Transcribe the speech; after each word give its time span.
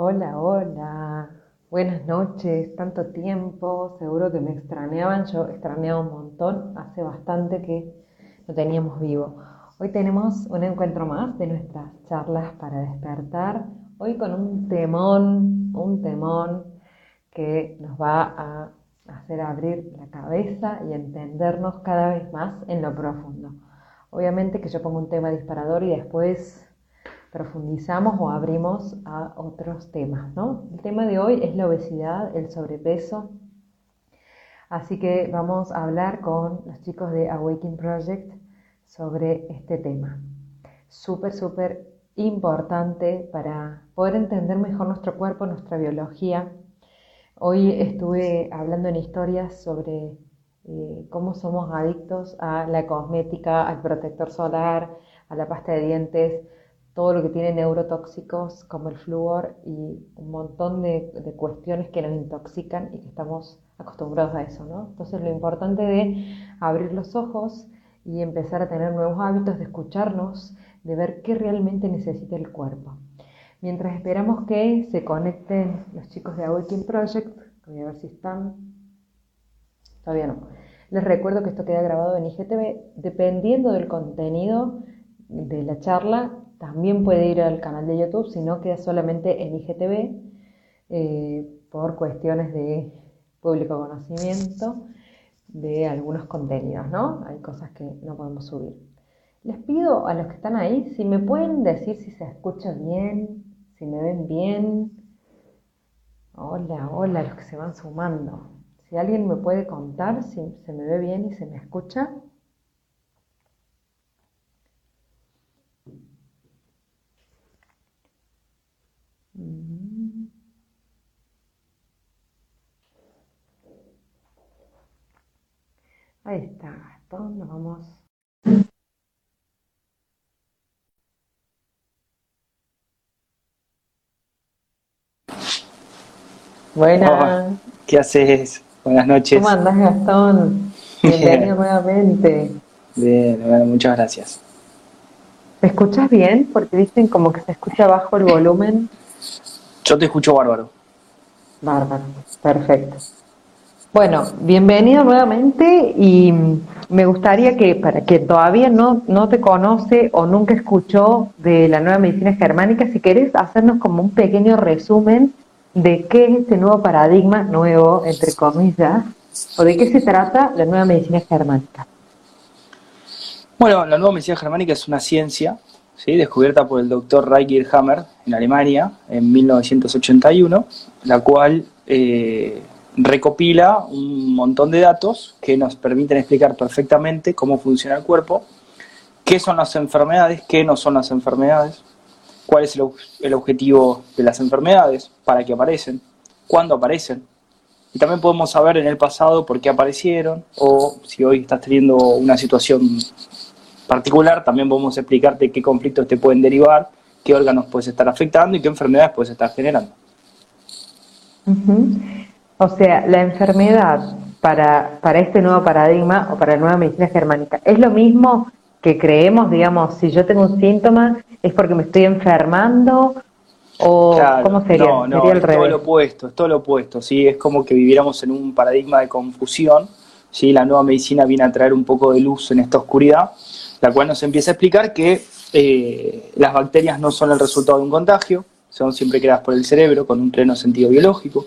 Hola, 0.00 0.38
hola. 0.38 1.28
Buenas 1.70 2.06
noches, 2.06 2.76
tanto 2.76 3.06
tiempo. 3.06 3.96
Seguro 3.98 4.30
que 4.30 4.40
me 4.40 4.52
extrañaban. 4.52 5.24
Yo 5.24 5.48
extrañaba 5.48 6.02
un 6.02 6.10
montón. 6.10 6.78
Hace 6.78 7.02
bastante 7.02 7.60
que 7.62 8.06
no 8.46 8.54
teníamos 8.54 9.00
vivo. 9.00 9.42
Hoy 9.80 9.90
tenemos 9.90 10.46
un 10.50 10.62
encuentro 10.62 11.04
más 11.04 11.36
de 11.40 11.48
nuestras 11.48 12.00
charlas 12.04 12.52
para 12.60 12.78
despertar. 12.82 13.66
Hoy 13.98 14.16
con 14.16 14.34
un 14.34 14.68
temón, 14.68 15.72
un 15.74 16.00
temón 16.00 16.62
que 17.32 17.76
nos 17.80 18.00
va 18.00 18.22
a 18.22 18.70
hacer 19.08 19.40
abrir 19.40 19.92
la 19.98 20.06
cabeza 20.10 20.78
y 20.88 20.92
entendernos 20.92 21.80
cada 21.80 22.10
vez 22.10 22.32
más 22.32 22.62
en 22.68 22.82
lo 22.82 22.94
profundo. 22.94 23.50
Obviamente 24.10 24.60
que 24.60 24.68
yo 24.68 24.80
pongo 24.80 25.00
un 25.00 25.08
tema 25.08 25.30
disparador 25.30 25.82
y 25.82 25.96
después 25.96 26.67
profundizamos 27.32 28.14
o 28.18 28.30
abrimos 28.30 28.96
a 29.04 29.34
otros 29.36 29.90
temas, 29.90 30.34
¿no? 30.34 30.64
El 30.72 30.80
tema 30.80 31.06
de 31.06 31.18
hoy 31.18 31.40
es 31.42 31.54
la 31.54 31.66
obesidad, 31.66 32.36
el 32.36 32.50
sobrepeso. 32.50 33.30
Así 34.68 34.98
que 34.98 35.28
vamos 35.32 35.72
a 35.72 35.84
hablar 35.84 36.20
con 36.20 36.62
los 36.66 36.80
chicos 36.82 37.12
de 37.12 37.30
Awakening 37.30 37.76
Project 37.76 38.32
sobre 38.86 39.46
este 39.52 39.78
tema. 39.78 40.20
Súper, 40.88 41.32
súper 41.32 41.86
importante 42.16 43.28
para 43.32 43.82
poder 43.94 44.16
entender 44.16 44.58
mejor 44.58 44.88
nuestro 44.88 45.16
cuerpo, 45.16 45.46
nuestra 45.46 45.78
biología. 45.78 46.52
Hoy 47.36 47.80
estuve 47.80 48.48
hablando 48.52 48.88
en 48.88 48.96
historias 48.96 49.62
sobre 49.62 50.18
eh, 50.64 51.06
cómo 51.08 51.34
somos 51.34 51.72
adictos 51.72 52.36
a 52.40 52.66
la 52.66 52.86
cosmética, 52.86 53.66
al 53.66 53.80
protector 53.80 54.30
solar, 54.30 54.90
a 55.28 55.36
la 55.36 55.46
pasta 55.48 55.72
de 55.72 55.86
dientes, 55.86 56.42
todo 56.98 57.12
lo 57.12 57.22
que 57.22 57.28
tiene 57.28 57.54
neurotóxicos 57.54 58.64
como 58.64 58.88
el 58.88 58.96
flúor 58.96 59.54
y 59.64 60.04
un 60.16 60.30
montón 60.32 60.82
de, 60.82 61.12
cuestiones 61.36 61.90
que 61.90 62.02
nos 62.02 62.10
intoxican 62.10 62.90
y 62.92 62.98
que 62.98 63.06
estamos 63.06 63.60
acostumbrados 63.78 64.34
a 64.34 64.42
eso, 64.42 64.64
¿no? 64.64 64.88
Entonces 64.88 65.20
lo 65.20 65.30
importante 65.30 65.82
de 65.82 66.26
abrir 66.58 66.92
los 66.92 67.14
ojos 67.14 67.68
y 68.04 68.20
empezar 68.20 68.62
a 68.62 68.68
tener 68.68 68.94
nuevos 68.94 69.16
hábitos, 69.20 69.58
de 69.58 69.64
escucharnos, 69.66 70.56
de 70.82 70.96
ver 70.96 71.22
qué 71.22 71.36
realmente 71.36 71.88
necesita 71.88 72.34
el 72.34 72.50
cuerpo. 72.50 72.96
Mientras 73.60 73.94
esperamos 73.94 74.44
que 74.48 74.88
se 74.90 75.04
conecten 75.04 75.84
los 75.94 76.08
chicos 76.08 76.36
de 76.36 76.46
Awakening 76.46 76.84
Project, 76.84 77.28
voy 77.68 77.78
a 77.78 77.84
ver 77.84 77.94
si 77.94 78.08
están, 78.08 78.56
todavía 80.02 80.26
no. 80.26 80.48
Les 80.90 81.04
recuerdo 81.04 81.44
que 81.44 81.50
esto 81.50 81.64
queda 81.64 81.80
grabado 81.80 82.16
en 82.16 82.26
IGTV, 82.26 82.96
dependiendo 82.96 83.70
del 83.70 83.86
contenido 83.86 84.80
de 85.28 85.62
la 85.62 85.78
charla, 85.78 86.37
también 86.58 87.04
puede 87.04 87.28
ir 87.28 87.40
al 87.40 87.60
canal 87.60 87.86
de 87.86 87.98
YouTube, 87.98 88.28
si 88.28 88.40
no 88.40 88.60
queda 88.60 88.76
solamente 88.76 89.42
en 89.42 89.56
IGTV 89.56 90.28
eh, 90.90 91.46
por 91.70 91.96
cuestiones 91.96 92.52
de 92.52 92.92
público 93.40 93.78
conocimiento 93.78 94.86
de 95.48 95.86
algunos 95.86 96.24
contenidos, 96.24 96.88
¿no? 96.88 97.24
Hay 97.26 97.38
cosas 97.38 97.70
que 97.70 97.84
no 98.02 98.16
podemos 98.16 98.46
subir. 98.46 98.76
Les 99.44 99.56
pido 99.58 100.06
a 100.06 100.14
los 100.14 100.26
que 100.26 100.34
están 100.34 100.56
ahí 100.56 100.92
si 100.96 101.04
me 101.04 101.18
pueden 101.18 101.62
decir 101.62 101.96
si 101.96 102.10
se 102.10 102.24
escucha 102.24 102.72
bien, 102.72 103.44
si 103.78 103.86
me 103.86 104.02
ven 104.02 104.26
bien. 104.26 104.92
Hola, 106.34 106.90
hola, 106.92 107.22
los 107.22 107.34
que 107.34 107.44
se 107.44 107.56
van 107.56 107.74
sumando. 107.74 108.50
Si 108.88 108.96
alguien 108.96 109.26
me 109.26 109.36
puede 109.36 109.66
contar 109.66 110.22
si 110.22 110.40
se 110.64 110.72
me 110.72 110.84
ve 110.84 110.98
bien 110.98 111.26
y 111.26 111.34
se 111.34 111.46
me 111.46 111.56
escucha. 111.56 112.10
Ahí 126.24 126.44
está, 126.44 126.68
Gastón, 126.70 127.38
nos 127.38 127.48
vamos. 127.48 127.86
Buenas. 136.74 137.52
¿Qué 137.86 137.98
haces? 137.98 138.62
Buenas 138.82 139.06
noches. 139.06 139.40
¿Cómo 139.40 139.48
andás, 139.48 139.78
Gastón? 139.78 140.72
Bienvenido 141.02 141.54
nuevamente. 141.54 142.50
Bien, 142.96 143.40
bueno, 143.46 143.64
muchas 143.66 143.96
gracias. 143.96 144.40
¿Me 145.62 145.68
escuchas 145.68 146.10
bien? 146.10 146.50
Porque 146.52 146.76
dicen 146.76 147.06
como 147.06 147.32
que 147.32 147.40
se 147.40 147.52
escucha 147.52 147.86
bajo 147.86 148.16
el 148.16 148.24
volumen. 148.24 148.90
Yo 149.84 149.98
te 149.98 150.04
escucho 150.04 150.34
bárbaro. 150.34 150.70
Bárbaro, 151.62 152.04
perfecto. 152.42 152.96
Bueno, 153.92 154.24
bienvenido 154.40 155.02
nuevamente 155.02 155.94
y 155.96 156.32
me 156.90 157.06
gustaría 157.06 157.56
que 157.56 157.74
para 157.74 158.02
quien 158.02 158.26
todavía 158.26 158.68
no, 158.68 159.02
no 159.08 159.28
te 159.28 159.40
conoce 159.40 160.10
o 160.12 160.26
nunca 160.26 160.54
escuchó 160.54 161.30
de 161.38 161.68
la 161.68 161.80
nueva 161.80 161.98
medicina 161.98 162.34
germánica, 162.34 162.86
si 162.92 163.00
querés 163.00 163.34
hacernos 163.34 163.78
como 163.78 164.02
un 164.02 164.10
pequeño 164.10 164.56
resumen 164.56 165.32
de 165.74 166.06
qué 166.06 166.26
es 166.26 166.38
este 166.40 166.56
nuevo 166.58 166.82
paradigma, 166.82 167.42
nuevo 167.42 168.02
entre 168.04 168.34
comillas, 168.34 169.04
o 169.56 169.64
de 169.64 169.76
qué 169.76 169.90
se 169.90 170.00
trata 170.00 170.52
la 170.54 170.64
nueva 170.64 170.84
medicina 170.84 171.20
germánica. 171.20 171.86
Bueno, 173.58 173.86
la 173.86 173.98
nueva 173.98 174.12
medicina 174.12 174.36
germánica 174.36 174.74
es 174.74 174.86
una 174.86 175.00
ciencia 175.00 175.58
¿sí? 175.98 176.16
descubierta 176.16 176.66
por 176.66 176.80
el 176.80 176.88
doctor 176.88 177.28
Reicher 177.28 177.66
Hammer 177.72 178.04
en 178.26 178.34
Alemania 178.34 178.92
en 179.08 179.30
1981, 179.30 180.66
la 181.04 181.20
cual 181.20 181.64
eh, 181.86 182.62
recopila 182.96 183.78
un 183.88 184.34
montón 184.34 184.70
de 184.70 184.80
datos 184.80 185.36
que 185.40 185.56
nos 185.56 185.76
permiten 185.76 186.18
explicar 186.18 186.56
perfectamente 186.56 187.34
cómo 187.34 187.58
funciona 187.58 187.96
el 187.96 188.04
cuerpo, 188.04 188.44
qué 189.24 189.38
son 189.38 189.56
las 189.56 189.76
enfermedades, 189.76 190.42
qué 190.48 190.64
no 190.64 190.76
son 190.76 190.94
las 190.94 191.10
enfermedades, 191.10 191.82
cuál 192.46 192.64
es 192.64 192.76
el, 193.20 193.34
objetivo 193.34 194.04
de 194.16 194.22
las 194.22 194.40
enfermedades, 194.40 195.10
para 195.24 195.44
qué 195.44 195.52
aparecen, 195.52 196.00
cuándo 196.46 196.76
aparecen. 196.76 197.22
Y 197.92 197.98
también 197.98 198.20
podemos 198.20 198.50
saber 198.50 198.76
en 198.76 198.86
el 198.86 198.96
pasado 198.96 199.46
por 199.46 199.60
qué 199.60 199.70
aparecieron 199.70 200.44
o 200.56 200.98
si 201.04 201.24
hoy 201.24 201.40
estás 201.40 201.60
teniendo 201.60 201.96
una 201.96 202.36
situación 202.36 202.98
particular, 203.88 204.44
también 204.44 204.68
podemos 204.68 204.96
explicarte 204.96 205.50
qué 205.50 205.60
conflictos 205.60 206.06
te 206.06 206.16
pueden 206.16 206.40
derivar, 206.40 206.88
qué 207.24 207.34
órganos 207.34 207.66
puedes 207.66 207.88
estar 207.88 208.08
afectando 208.08 208.56
y 208.56 208.60
qué 208.60 208.68
enfermedades 208.68 209.12
puedes 209.12 209.30
estar 209.30 209.50
generando. 209.50 209.90
O 212.58 212.68
sea, 212.68 213.06
la 213.06 213.22
enfermedad 213.22 214.16
para, 214.40 214.98
para 215.00 215.18
este 215.18 215.40
nuevo 215.42 215.64
paradigma 215.64 216.28
o 216.32 216.36
para 216.36 216.52
la 216.52 216.58
nueva 216.58 216.76
medicina 216.76 217.08
germánica, 217.08 217.60
¿es 217.64 217.78
lo 217.78 217.90
mismo 217.90 218.52
que 218.80 218.98
creemos, 218.98 219.50
digamos, 219.50 219.94
si 219.94 220.10
yo 220.10 220.24
tengo 220.24 220.42
un 220.42 220.60
síntoma, 220.60 221.18
es 221.42 221.52
porque 221.52 221.74
me 221.74 221.84
estoy 221.84 222.04
enfermando? 222.04 223.14
¿O 223.78 224.20
cómo 224.42 224.64
sería? 224.66 224.86
No, 224.86 225.06
no, 225.06 225.32
es 225.32 225.40
todo 225.40 225.68
lo 225.68 225.76
opuesto, 225.76 226.28
es 226.28 226.34
todo 226.34 226.48
lo 226.48 226.56
opuesto, 226.58 227.00
¿sí? 227.00 227.26
Es 227.26 227.36
como 227.36 227.64
que 227.64 227.74
viviéramos 227.74 228.22
en 228.22 228.32
un 228.32 228.54
paradigma 228.54 229.00
de 229.00 229.08
confusión, 229.08 229.88
¿sí? 230.30 230.52
La 230.52 230.64
nueva 230.64 230.82
medicina 230.82 231.24
viene 231.24 231.44
a 231.44 231.52
traer 231.52 231.72
un 231.72 231.84
poco 231.84 232.12
de 232.12 232.20
luz 232.20 232.50
en 232.50 232.58
esta 232.58 232.78
oscuridad, 232.78 233.30
la 233.80 233.92
cual 233.92 234.08
nos 234.08 234.22
empieza 234.22 234.50
a 234.50 234.54
explicar 234.54 234.92
que 234.92 235.24
eh, 235.52 236.32
las 236.36 236.52
bacterias 236.52 236.98
no 236.98 237.10
son 237.10 237.30
el 237.32 237.38
resultado 237.38 237.78
de 237.78 237.84
un 237.84 237.90
contagio, 237.90 238.44
son 238.70 238.92
siempre 238.92 239.20
creadas 239.20 239.42
por 239.42 239.54
el 239.54 239.64
cerebro 239.64 240.06
con 240.06 240.20
un 240.20 240.30
pleno 240.30 240.54
sentido 240.56 240.90
biológico, 240.90 241.46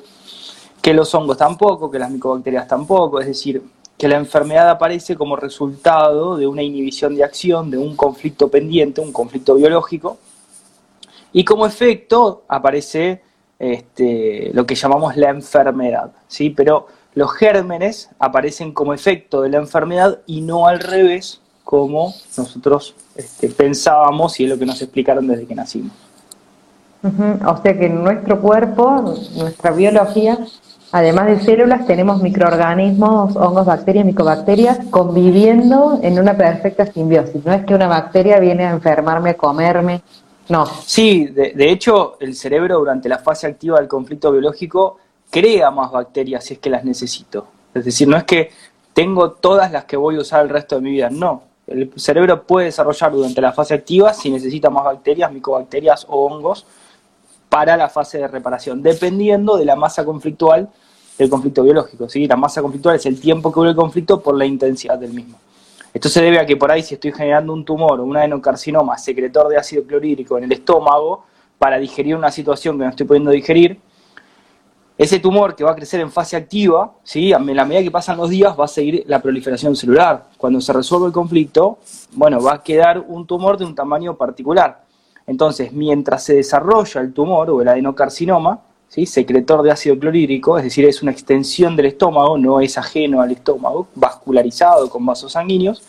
que 0.81 0.93
los 0.93 1.13
hongos 1.13 1.37
tampoco, 1.37 1.91
que 1.91 1.99
las 1.99 2.09
micobacterias 2.09 2.67
tampoco, 2.67 3.19
es 3.19 3.27
decir, 3.27 3.61
que 3.97 4.07
la 4.07 4.17
enfermedad 4.17 4.69
aparece 4.69 5.15
como 5.15 5.35
resultado 5.35 6.35
de 6.35 6.47
una 6.47 6.63
inhibición 6.63 7.15
de 7.15 7.23
acción, 7.23 7.69
de 7.69 7.77
un 7.77 7.95
conflicto 7.95 8.49
pendiente, 8.49 9.01
un 9.01 9.11
conflicto 9.11 9.55
biológico, 9.55 10.17
y 11.33 11.45
como 11.45 11.65
efecto 11.65 12.43
aparece 12.47 13.21
este, 13.59 14.49
lo 14.53 14.65
que 14.65 14.73
llamamos 14.73 15.15
la 15.17 15.29
enfermedad, 15.29 16.11
¿sí? 16.27 16.49
Pero 16.49 16.87
los 17.13 17.31
gérmenes 17.33 18.09
aparecen 18.17 18.73
como 18.73 18.93
efecto 18.93 19.41
de 19.41 19.49
la 19.49 19.57
enfermedad 19.57 20.21
y 20.25 20.41
no 20.41 20.67
al 20.67 20.79
revés, 20.79 21.40
como 21.71 22.13
nosotros 22.37 22.93
este, 23.15 23.47
pensábamos 23.47 24.37
y 24.41 24.43
es 24.43 24.49
lo 24.49 24.59
que 24.59 24.65
nos 24.65 24.81
explicaron 24.81 25.25
desde 25.25 25.45
que 25.45 25.55
nacimos. 25.55 25.93
O 27.01 27.61
sea 27.63 27.79
que 27.79 27.85
en 27.85 28.03
nuestro 28.03 28.41
cuerpo, 28.41 29.15
nuestra 29.37 29.71
biología, 29.71 30.37
Además 30.93 31.27
de 31.27 31.39
células, 31.39 31.87
tenemos 31.87 32.21
microorganismos, 32.21 33.37
hongos, 33.37 33.65
bacterias, 33.65 34.03
micobacterias, 34.03 34.77
conviviendo 34.89 35.97
en 36.03 36.19
una 36.19 36.35
perfecta 36.35 36.85
simbiosis. 36.85 37.45
No 37.45 37.53
es 37.53 37.63
que 37.63 37.73
una 37.73 37.87
bacteria 37.87 38.41
viene 38.41 38.65
a 38.65 38.71
enfermarme, 38.71 39.29
a 39.29 39.37
comerme, 39.37 40.01
no. 40.49 40.65
Sí, 40.65 41.27
de, 41.27 41.71
hecho, 41.71 42.17
el 42.19 42.35
cerebro 42.35 42.79
durante 42.79 43.07
la 43.07 43.19
fase 43.19 43.47
activa 43.47 43.79
del 43.79 43.87
conflicto 43.87 44.33
biológico 44.33 44.97
crea 45.29 45.71
más 45.71 45.91
bacterias 45.91 46.43
si 46.43 46.55
es 46.55 46.59
que 46.59 46.69
las 46.69 46.83
necesito. 46.83 47.47
Es 47.73 47.85
decir, 47.85 48.09
no 48.09 48.17
es 48.17 48.25
que 48.25 48.49
tengo 48.91 49.31
todas 49.31 49.71
las 49.71 49.85
que 49.85 49.95
voy 49.95 50.17
a 50.17 50.19
usar 50.19 50.41
el 50.43 50.49
resto 50.49 50.75
de 50.75 50.81
mi 50.81 50.91
vida, 50.91 51.09
no. 51.09 51.50
El 51.71 51.91
cerebro 51.95 52.43
puede 52.43 52.67
desarrollar 52.67 53.11
durante 53.11 53.41
la 53.41 53.51
fase 53.53 53.73
activa 53.73 54.13
si 54.13 54.29
necesita 54.29 54.69
más 54.69 54.83
bacterias, 54.83 55.31
micobacterias 55.31 56.05
o 56.09 56.25
hongos 56.25 56.65
para 57.49 57.75
la 57.77 57.89
fase 57.89 58.17
de 58.17 58.27
reparación, 58.27 58.81
dependiendo 58.81 59.57
de 59.57 59.65
la 59.65 59.75
masa 59.75 60.05
conflictual 60.05 60.69
del 61.17 61.29
conflicto 61.29 61.63
biológico. 61.63 62.09
¿sí? 62.09 62.27
La 62.27 62.35
masa 62.35 62.61
conflictual 62.61 62.95
es 62.95 63.05
el 63.05 63.19
tiempo 63.19 63.51
que 63.51 63.59
dura 63.59 63.69
el 63.71 63.75
conflicto 63.75 64.21
por 64.21 64.37
la 64.37 64.45
intensidad 64.45 64.97
del 64.97 65.13
mismo. 65.13 65.37
Esto 65.93 66.07
se 66.07 66.21
debe 66.21 66.39
a 66.39 66.45
que 66.45 66.55
por 66.55 66.71
ahí 66.71 66.83
si 66.83 66.93
estoy 66.93 67.11
generando 67.11 67.51
un 67.53 67.65
tumor 67.65 67.99
o 67.99 68.03
un 68.05 68.15
adenocarcinoma 68.15 68.97
secretor 68.97 69.49
de 69.49 69.57
ácido 69.57 69.83
clorhídrico 69.83 70.37
en 70.37 70.45
el 70.45 70.51
estómago 70.53 71.25
para 71.57 71.77
digerir 71.77 72.15
una 72.15 72.31
situación 72.31 72.77
que 72.77 72.85
no 72.85 72.89
estoy 72.89 73.05
pudiendo 73.05 73.31
digerir, 73.31 73.79
ese 75.01 75.19
tumor 75.19 75.55
que 75.55 75.63
va 75.63 75.71
a 75.71 75.75
crecer 75.75 75.99
en 75.99 76.11
fase 76.11 76.35
activa, 76.35 76.93
¿sí? 77.03 77.33
a 77.33 77.39
la 77.39 77.65
medida 77.65 77.81
que 77.81 77.89
pasan 77.89 78.17
los 78.17 78.29
días 78.29 78.55
va 78.57 78.65
a 78.65 78.67
seguir 78.67 79.03
la 79.07 79.19
proliferación 79.19 79.75
celular. 79.75 80.25
Cuando 80.37 80.61
se 80.61 80.71
resuelve 80.71 81.07
el 81.07 81.11
conflicto, 81.11 81.79
bueno, 82.11 82.39
va 82.39 82.53
a 82.53 82.61
quedar 82.61 83.03
un 83.07 83.25
tumor 83.25 83.57
de 83.57 83.65
un 83.65 83.73
tamaño 83.73 84.15
particular. 84.15 84.83
Entonces, 85.25 85.73
mientras 85.73 86.23
se 86.23 86.35
desarrolla 86.35 87.01
el 87.01 87.13
tumor 87.13 87.49
o 87.49 87.63
el 87.63 87.69
adenocarcinoma, 87.69 88.59
¿sí? 88.89 89.07
secretor 89.07 89.63
de 89.63 89.71
ácido 89.71 89.97
clorhídrico, 89.97 90.59
es 90.59 90.65
decir, 90.65 90.85
es 90.85 91.01
una 91.01 91.11
extensión 91.11 91.75
del 91.75 91.87
estómago, 91.87 92.37
no 92.37 92.61
es 92.61 92.77
ajeno 92.77 93.21
al 93.21 93.31
estómago, 93.31 93.87
vascularizado 93.95 94.87
con 94.87 95.03
vasos 95.03 95.31
sanguíneos. 95.31 95.81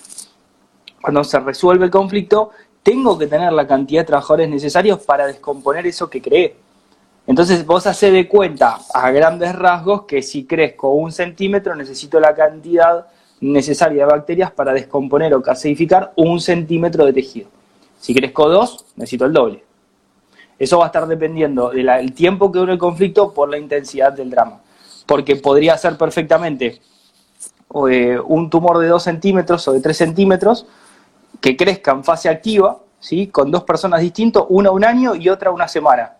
Cuando 1.02 1.22
se 1.22 1.38
resuelve 1.38 1.84
el 1.84 1.90
conflicto, 1.90 2.52
tengo 2.82 3.18
que 3.18 3.26
tener 3.26 3.52
la 3.52 3.66
cantidad 3.66 4.00
de 4.00 4.06
trabajadores 4.06 4.48
necesarios 4.48 5.00
para 5.00 5.26
descomponer 5.26 5.86
eso 5.86 6.08
que 6.08 6.22
creé. 6.22 6.56
Entonces 7.26 7.64
vos 7.64 7.86
haces 7.86 8.12
de 8.12 8.28
cuenta 8.28 8.78
a 8.92 9.10
grandes 9.10 9.54
rasgos 9.54 10.02
que 10.04 10.22
si 10.22 10.44
crezco 10.44 10.90
un 10.90 11.12
centímetro 11.12 11.74
necesito 11.74 12.18
la 12.18 12.34
cantidad 12.34 13.06
necesaria 13.40 14.04
de 14.04 14.12
bacterias 14.12 14.50
para 14.50 14.72
descomponer 14.72 15.34
o 15.34 15.42
caseificar 15.42 16.12
un 16.16 16.40
centímetro 16.40 17.04
de 17.04 17.12
tejido. 17.12 17.48
Si 18.00 18.14
crezco 18.14 18.48
dos, 18.48 18.84
necesito 18.96 19.24
el 19.24 19.32
doble. 19.32 19.64
Eso 20.58 20.78
va 20.78 20.84
a 20.84 20.86
estar 20.86 21.06
dependiendo 21.06 21.70
del 21.70 22.12
tiempo 22.12 22.50
que 22.50 22.58
dure 22.58 22.72
el 22.72 22.78
conflicto 22.78 23.32
por 23.32 23.48
la 23.48 23.58
intensidad 23.58 24.12
del 24.12 24.30
drama. 24.30 24.60
Porque 25.06 25.36
podría 25.36 25.76
ser 25.76 25.96
perfectamente 25.96 26.80
eh, 27.90 28.18
un 28.24 28.50
tumor 28.50 28.78
de 28.78 28.86
2 28.86 29.02
centímetros 29.02 29.66
o 29.66 29.72
de 29.72 29.80
3 29.80 29.96
centímetros 29.96 30.66
que 31.40 31.56
crezca 31.56 31.92
en 31.92 32.04
fase 32.04 32.28
activa, 32.28 32.78
¿sí? 33.00 33.26
con 33.28 33.50
dos 33.50 33.64
personas 33.64 34.00
distintas, 34.00 34.44
una 34.48 34.70
un 34.70 34.84
año 34.84 35.14
y 35.14 35.28
otra 35.28 35.50
una 35.50 35.66
semana. 35.66 36.12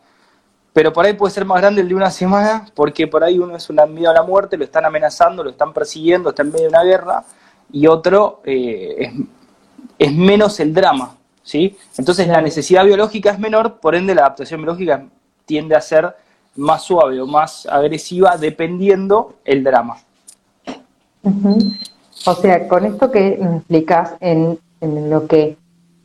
Pero 0.73 0.93
por 0.93 1.05
ahí 1.05 1.13
puede 1.13 1.35
ser 1.35 1.45
más 1.45 1.61
grande 1.61 1.83
el 1.83 1.89
de 1.89 1.95
una 1.95 2.11
semana, 2.11 2.67
porque 2.75 3.07
por 3.07 3.23
ahí 3.23 3.39
uno 3.39 3.57
es 3.57 3.69
un 3.69 3.79
miedo 3.93 4.11
a 4.11 4.15
la 4.15 4.23
muerte, 4.23 4.57
lo 4.57 4.65
están 4.65 4.85
amenazando, 4.85 5.45
lo 5.45 5.51
están 5.51 5.73
persiguiendo, 5.73 6.31
está 6.31 6.43
en 6.43 6.53
medio 6.53 6.63
de 6.63 6.69
una 6.69 6.83
guerra, 6.83 7.25
y 7.71 7.87
otro 7.87 8.41
eh, 8.45 9.13
es, 9.99 10.13
menos 10.15 10.61
el 10.61 10.73
drama, 10.73 11.17
¿sí? 11.43 11.77
Entonces 11.99 12.27
la 12.29 12.41
necesidad 12.41 12.85
biológica 12.85 13.31
es 13.31 13.39
menor, 13.39 13.81
por 13.81 13.95
ende 13.95 14.15
la 14.15 14.23
adaptación 14.23 14.61
biológica 14.61 15.05
tiende 15.45 15.75
a 15.75 15.81
ser 15.81 16.15
más 16.57 16.83
suave 16.83 17.21
o 17.21 17.27
más 17.27 17.67
agresiva 17.67 18.37
dependiendo 18.37 19.37
el 19.45 19.65
drama. 19.65 19.99
O 22.25 22.35
sea, 22.35 22.69
con 22.69 22.85
esto 22.85 23.11
que 23.11 23.29
explicas 23.29 24.15
en, 24.21 24.59
lo 24.81 25.27
que 25.27 25.57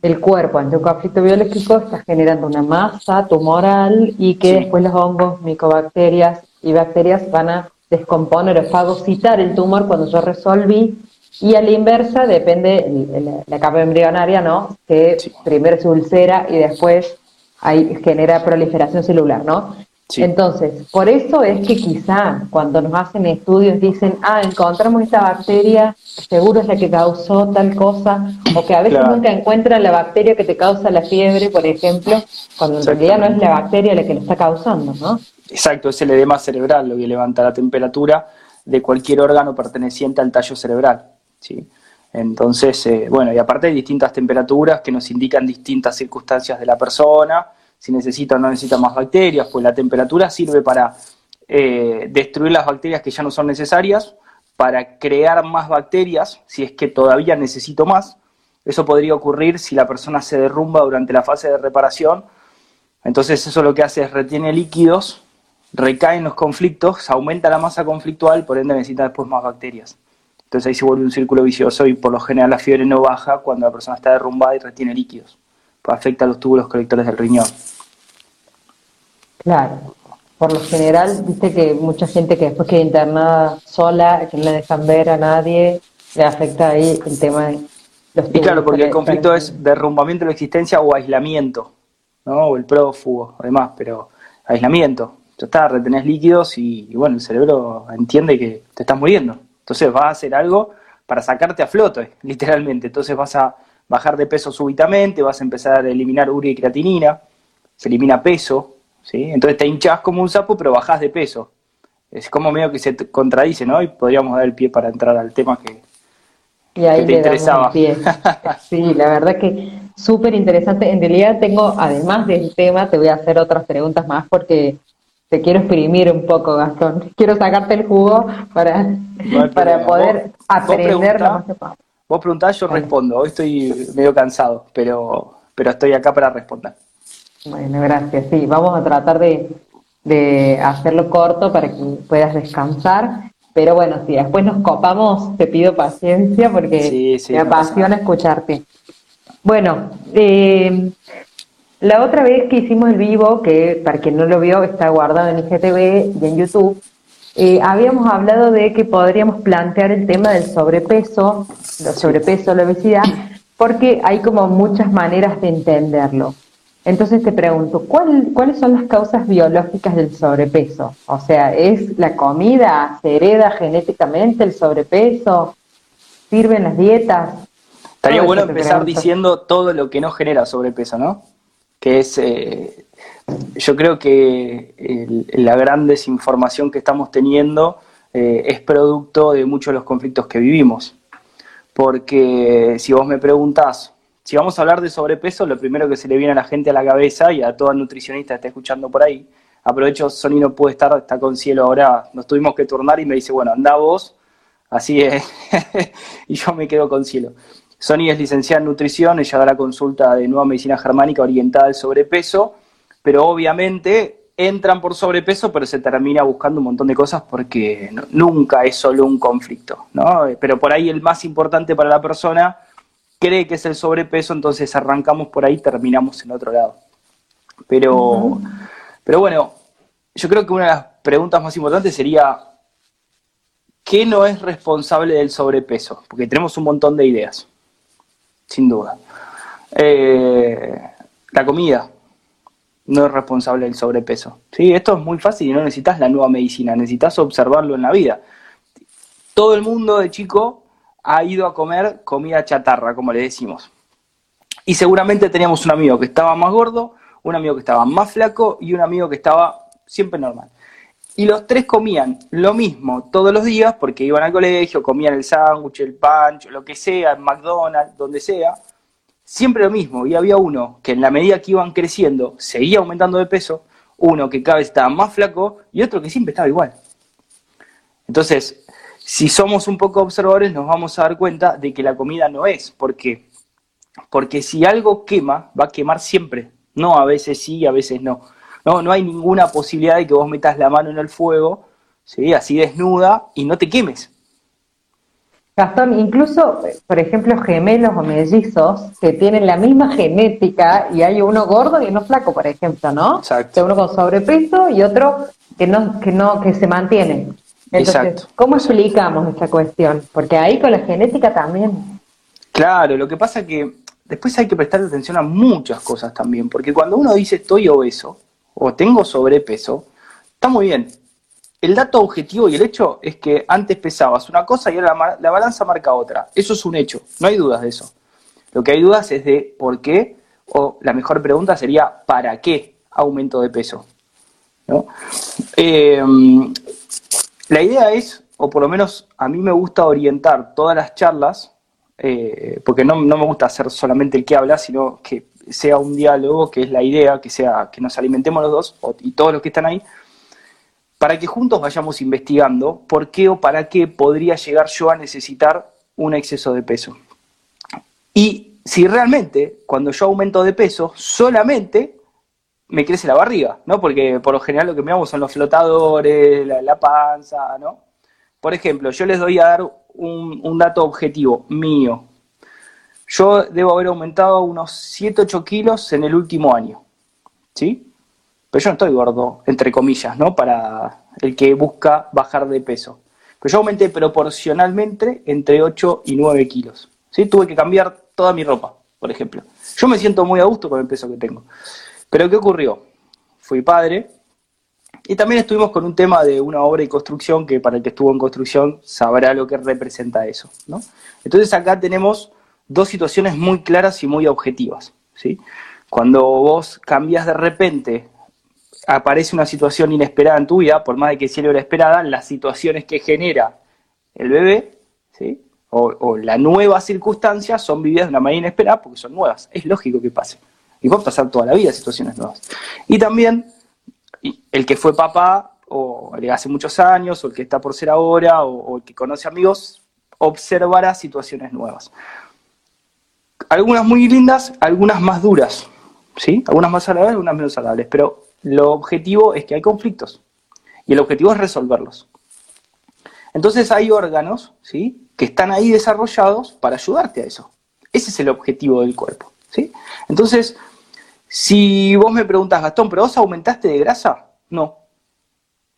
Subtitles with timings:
[0.02, 4.94] el cuerpo ante un conflicto biológico está generando una masa tumoral y que después los
[4.94, 10.98] hongos, micobacterias y bacterias van a descomponer o fagocitar el tumor cuando yo resolví
[11.40, 14.76] y a la inversa depende la, capa embrionaria, ¿no?
[14.86, 17.16] Que primero se ulcera y después
[17.60, 19.76] ahí genera proliferación celular, ¿no?
[20.16, 25.94] Entonces, por eso es que quizá cuando nos hacen estudios dicen, ah, encontramos esta bacteria,
[26.02, 30.34] seguro es la que causó tal cosa, o que a veces nunca encuentran la bacteria
[30.34, 32.22] que te causa la fiebre, por ejemplo,
[32.56, 35.20] cuando en realidad no es la bacteria la que lo está causando, ¿no?
[35.50, 38.28] Exacto, es el edema cerebral lo que levanta la temperatura
[38.64, 41.04] de cualquier órgano perteneciente al tallo cerebral.
[41.38, 41.68] ¿sí?
[42.14, 46.78] Entonces, eh, bueno, y aparte hay distintas temperaturas que nos indican distintas circunstancias de la
[46.78, 47.46] persona,
[47.78, 50.96] si necesita o no necesita más bacterias, pues la temperatura sirve para
[51.46, 54.14] eh, destruir las bacterias que ya no son necesarias,
[54.56, 58.16] para crear más bacterias, si es que todavía necesito más.
[58.64, 62.24] Eso podría ocurrir si la persona se derrumba durante la fase de reparación.
[63.04, 65.22] Entonces eso lo que hace es retiene líquidos,
[65.72, 69.96] recaen los conflictos, aumenta la masa conflictual, por ende necesita después más bacterias.
[70.44, 73.38] Entonces ahí se vuelve un círculo vicioso y por lo general la fiebre no baja
[73.38, 75.38] cuando la persona está derrumbada y retiene líquidos.
[75.88, 77.46] Afecta a los túbulos colectores del riñón.
[79.38, 79.94] Claro.
[80.36, 84.52] Por lo general, viste que mucha gente que después queda internada sola, que no le
[84.52, 85.80] dejan ver a nadie,
[86.14, 87.60] le afecta ahí el tema de
[88.14, 91.72] los Y claro, porque el conflicto es derrumbamiento de la existencia o aislamiento,
[92.24, 92.46] ¿no?
[92.48, 94.10] O el prófugo, además, pero
[94.44, 95.14] aislamiento.
[95.38, 99.38] Ya está, retenés líquidos y bueno, el cerebro entiende que te estás muriendo.
[99.60, 100.70] Entonces vas a hacer algo
[101.04, 102.86] para sacarte a flote, literalmente.
[102.86, 103.56] Entonces vas a
[103.88, 107.20] bajar de peso súbitamente, vas a empezar a eliminar urea y creatinina,
[107.76, 109.30] se elimina peso, ¿sí?
[109.30, 111.50] Entonces te hinchas como un sapo, pero bajás de peso.
[112.10, 113.82] Es como medio que se contradice, ¿no?
[113.82, 115.80] Y podríamos dar el pie para entrar al tema que,
[116.78, 117.72] y ahí te interesaba.
[118.60, 120.88] Sí, la verdad que súper interesante.
[120.88, 124.76] En realidad tengo, además del tema, te voy a hacer otras preguntas más porque
[125.28, 127.10] te quiero exprimir un poco, Gastón.
[127.16, 128.94] Quiero sacarte el jugo para,
[129.52, 131.54] para poder aprender lo más que
[132.08, 133.18] Vos preguntás, yo respondo.
[133.18, 136.72] Hoy estoy medio cansado, pero, pero estoy acá para responder.
[137.44, 138.24] Bueno, gracias.
[138.30, 139.50] Sí, vamos a tratar de,
[140.04, 141.76] de hacerlo corto para que
[142.08, 143.30] puedas descansar.
[143.52, 148.62] Pero bueno, si después nos copamos, te pido paciencia porque me apasiona escucharte.
[149.42, 150.90] Bueno, eh,
[151.80, 155.28] la otra vez que hicimos el vivo, que para quien no lo vio está guardado
[155.28, 156.80] en IGTV y en YouTube,
[157.38, 161.46] eh, habíamos hablado de que podríamos plantear el tema del sobrepeso,
[161.78, 163.04] el sobrepeso, la obesidad,
[163.56, 166.34] porque hay como muchas maneras de entenderlo.
[166.84, 170.96] Entonces te pregunto, ¿cuáles son las causas biológicas del sobrepeso?
[171.06, 172.98] O sea, ¿es la comida?
[173.02, 175.54] ¿Se hereda genéticamente el sobrepeso?
[176.30, 177.34] ¿Sirven las dietas?
[177.94, 181.22] Estaría bueno empezar diciendo todo lo que no genera sobrepeso, ¿no?
[181.80, 182.86] que es, eh,
[183.54, 187.78] yo creo que la gran desinformación que estamos teniendo
[188.12, 190.96] eh, es producto de muchos de los conflictos que vivimos.
[191.72, 193.94] Porque si vos me preguntás
[194.28, 196.68] si vamos a hablar de sobrepeso, lo primero que se le viene a la gente
[196.68, 199.26] a la cabeza y a todo nutricionista que está escuchando por ahí,
[199.64, 203.14] aprovecho, Sony no puede estar, está con cielo ahora, nos tuvimos que turnar y me
[203.14, 204.16] dice, bueno, anda vos,
[204.68, 205.24] así es,
[206.28, 207.32] y yo me quedo con cielo.
[207.78, 211.74] Sony es licenciada en nutrición, ella da la consulta de nueva medicina germánica orientada al
[211.74, 212.54] sobrepeso,
[213.02, 218.62] pero obviamente entran por sobrepeso, pero se termina buscando un montón de cosas porque nunca
[218.62, 220.26] es solo un conflicto, ¿no?
[220.40, 222.56] Pero por ahí el más importante para la persona
[223.18, 226.76] cree que es el sobrepeso, entonces arrancamos por ahí, terminamos en otro lado.
[227.66, 228.40] Pero,
[229.02, 229.54] pero bueno,
[230.14, 232.38] yo creo que una de las preguntas más importantes sería,
[233.82, 236.04] ¿qué no es responsable del sobrepeso?
[236.08, 237.48] Porque tenemos un montón de ideas,
[238.46, 238.96] sin duda.
[239.72, 240.80] Eh,
[241.32, 241.90] la comida
[242.88, 244.40] no es responsable del sobrepeso.
[244.50, 244.72] ¿sí?
[244.72, 248.20] Esto es muy fácil y no necesitas la nueva medicina, necesitas observarlo en la vida.
[249.34, 250.64] Todo el mundo de chico
[251.02, 253.70] ha ido a comer comida chatarra, como le decimos.
[254.64, 258.56] Y seguramente teníamos un amigo que estaba más gordo, un amigo que estaba más flaco
[258.60, 260.48] y un amigo que estaba siempre normal.
[261.14, 265.24] Y los tres comían lo mismo todos los días porque iban al colegio, comían el
[265.24, 268.54] sándwich, el pancho, lo que sea, el McDonald's, donde sea.
[269.30, 270.06] Siempre lo mismo.
[270.06, 273.64] Y había uno que en la medida que iban creciendo seguía aumentando de peso,
[273.98, 276.72] uno que cada vez estaba más flaco y otro que siempre estaba igual.
[278.06, 278.64] Entonces,
[278.98, 282.46] si somos un poco observadores, nos vamos a dar cuenta de que la comida no
[282.46, 282.70] es.
[282.70, 283.28] ¿Por qué?
[284.08, 286.50] Porque si algo quema, va a quemar siempre.
[286.74, 288.22] No, a veces sí, a veces no.
[288.64, 291.68] No, no hay ninguna posibilidad de que vos metas la mano en el fuego,
[292.02, 292.32] ¿sí?
[292.32, 294.10] así desnuda, y no te quemes.
[295.58, 301.46] Gastón, incluso, por ejemplo, gemelos o mellizos que tienen la misma genética y hay uno
[301.46, 303.18] gordo y uno flaco, por ejemplo, ¿no?
[303.18, 303.64] Exacto.
[303.64, 305.26] Uno con sobrepeso y otro
[305.58, 307.32] que no, que no, que se mantiene.
[307.72, 310.00] Entonces, ¿cómo explicamos esta cuestión?
[310.12, 311.72] Porque ahí con la genética también.
[312.52, 313.72] Claro, lo que pasa es que
[314.04, 318.16] después hay que prestar atención a muchas cosas también, porque cuando uno dice estoy obeso
[318.54, 319.86] o tengo sobrepeso,
[320.34, 320.88] está muy bien.
[321.60, 325.18] El dato objetivo y el hecho es que antes pesabas una cosa y ahora la,
[325.20, 326.28] la balanza marca otra.
[326.34, 327.90] Eso es un hecho, no hay dudas de eso.
[328.52, 332.76] Lo que hay dudas es de por qué, o la mejor pregunta sería ¿para qué
[332.90, 333.86] aumento de peso?
[334.66, 334.86] ¿No?
[335.56, 336.02] Eh,
[337.48, 341.52] la idea es, o por lo menos a mí me gusta orientar todas las charlas,
[341.96, 346.50] eh, porque no, me gusta hacer solamente el que habla, sino que sea un diálogo,
[346.50, 349.48] que es la idea, que sea que nos alimentemos los dos y todos los que
[349.48, 349.82] están ahí,
[350.98, 355.72] para que juntos vayamos investigando por qué o para qué podría llegar yo a necesitar
[355.96, 356.98] un exceso de peso.
[358.12, 361.98] Y si realmente cuando yo aumento de peso, solamente
[362.68, 363.80] me crece la barriga, ¿no?
[363.80, 367.78] Porque por lo general lo que me hago son los flotadores, la, panza, ¿no?
[368.40, 372.04] Por ejemplo, yo les doy a dar un, dato objetivo mío.
[373.06, 376.82] Yo debo haber aumentado unos 7, 8 kilos en el último año,
[377.54, 377.87] ¿sí?
[378.58, 380.34] Yo no estoy gordo, entre comillas, ¿no?
[380.34, 383.00] Para el que busca bajar de peso.
[383.40, 387.26] Pero yo aumenté proporcionalmente entre 8 y 9 kilos, ¿sí?
[387.26, 389.42] Tuve que cambiar toda mi ropa, por ejemplo.
[389.76, 391.44] Yo me siento muy a gusto con el peso que tengo.
[392.10, 392.82] Pero ¿qué ocurrió?
[393.38, 394.10] Fui padre
[395.06, 397.90] y también estuvimos con un tema de una obra y construcción que para el que
[397.90, 400.50] estuvo en construcción sabrá lo que representa eso.
[400.66, 400.82] ¿no?
[401.24, 402.32] Entonces acá tenemos
[402.66, 404.92] dos situaciones muy claras y muy objetivas.
[405.14, 405.38] ¿sí?
[405.88, 408.08] Cuando vos cambias de repente,
[408.88, 412.26] aparece una situación inesperada en tu vida, por más de que sea era esperada, las
[412.26, 413.58] situaciones que genera
[414.14, 414.78] el bebé,
[415.12, 415.42] ¿sí?
[415.68, 419.50] o, o la nueva circunstancia son vividas de una manera inesperada porque son nuevas.
[419.52, 420.38] Es lógico que pase.
[420.80, 422.40] Y a pasar toda la vida situaciones nuevas.
[422.86, 423.52] Y también
[424.50, 428.42] el que fue papá, o hace muchos años, o el que está por ser ahora,
[428.42, 429.82] o, el que conoce amigos,
[430.16, 431.92] observará situaciones nuevas.
[433.50, 435.68] Algunas muy lindas, algunas más duras,
[436.16, 436.42] ¿sí?
[436.48, 440.22] Algunas más agradables, algunas menos agradables, pero lo objetivo es que hay conflictos
[440.86, 442.08] y el objetivo es resolverlos.
[443.34, 445.08] Entonces hay órganos, ¿sí?
[445.16, 447.50] Que están ahí desarrollados para ayudarte a eso.
[447.92, 449.72] Ese es el objetivo del cuerpo, ¿sí?
[450.08, 450.56] Entonces,
[451.28, 454.30] si vos me preguntas, Gastón, ¿pero vos aumentaste de grasa?
[454.48, 454.78] No.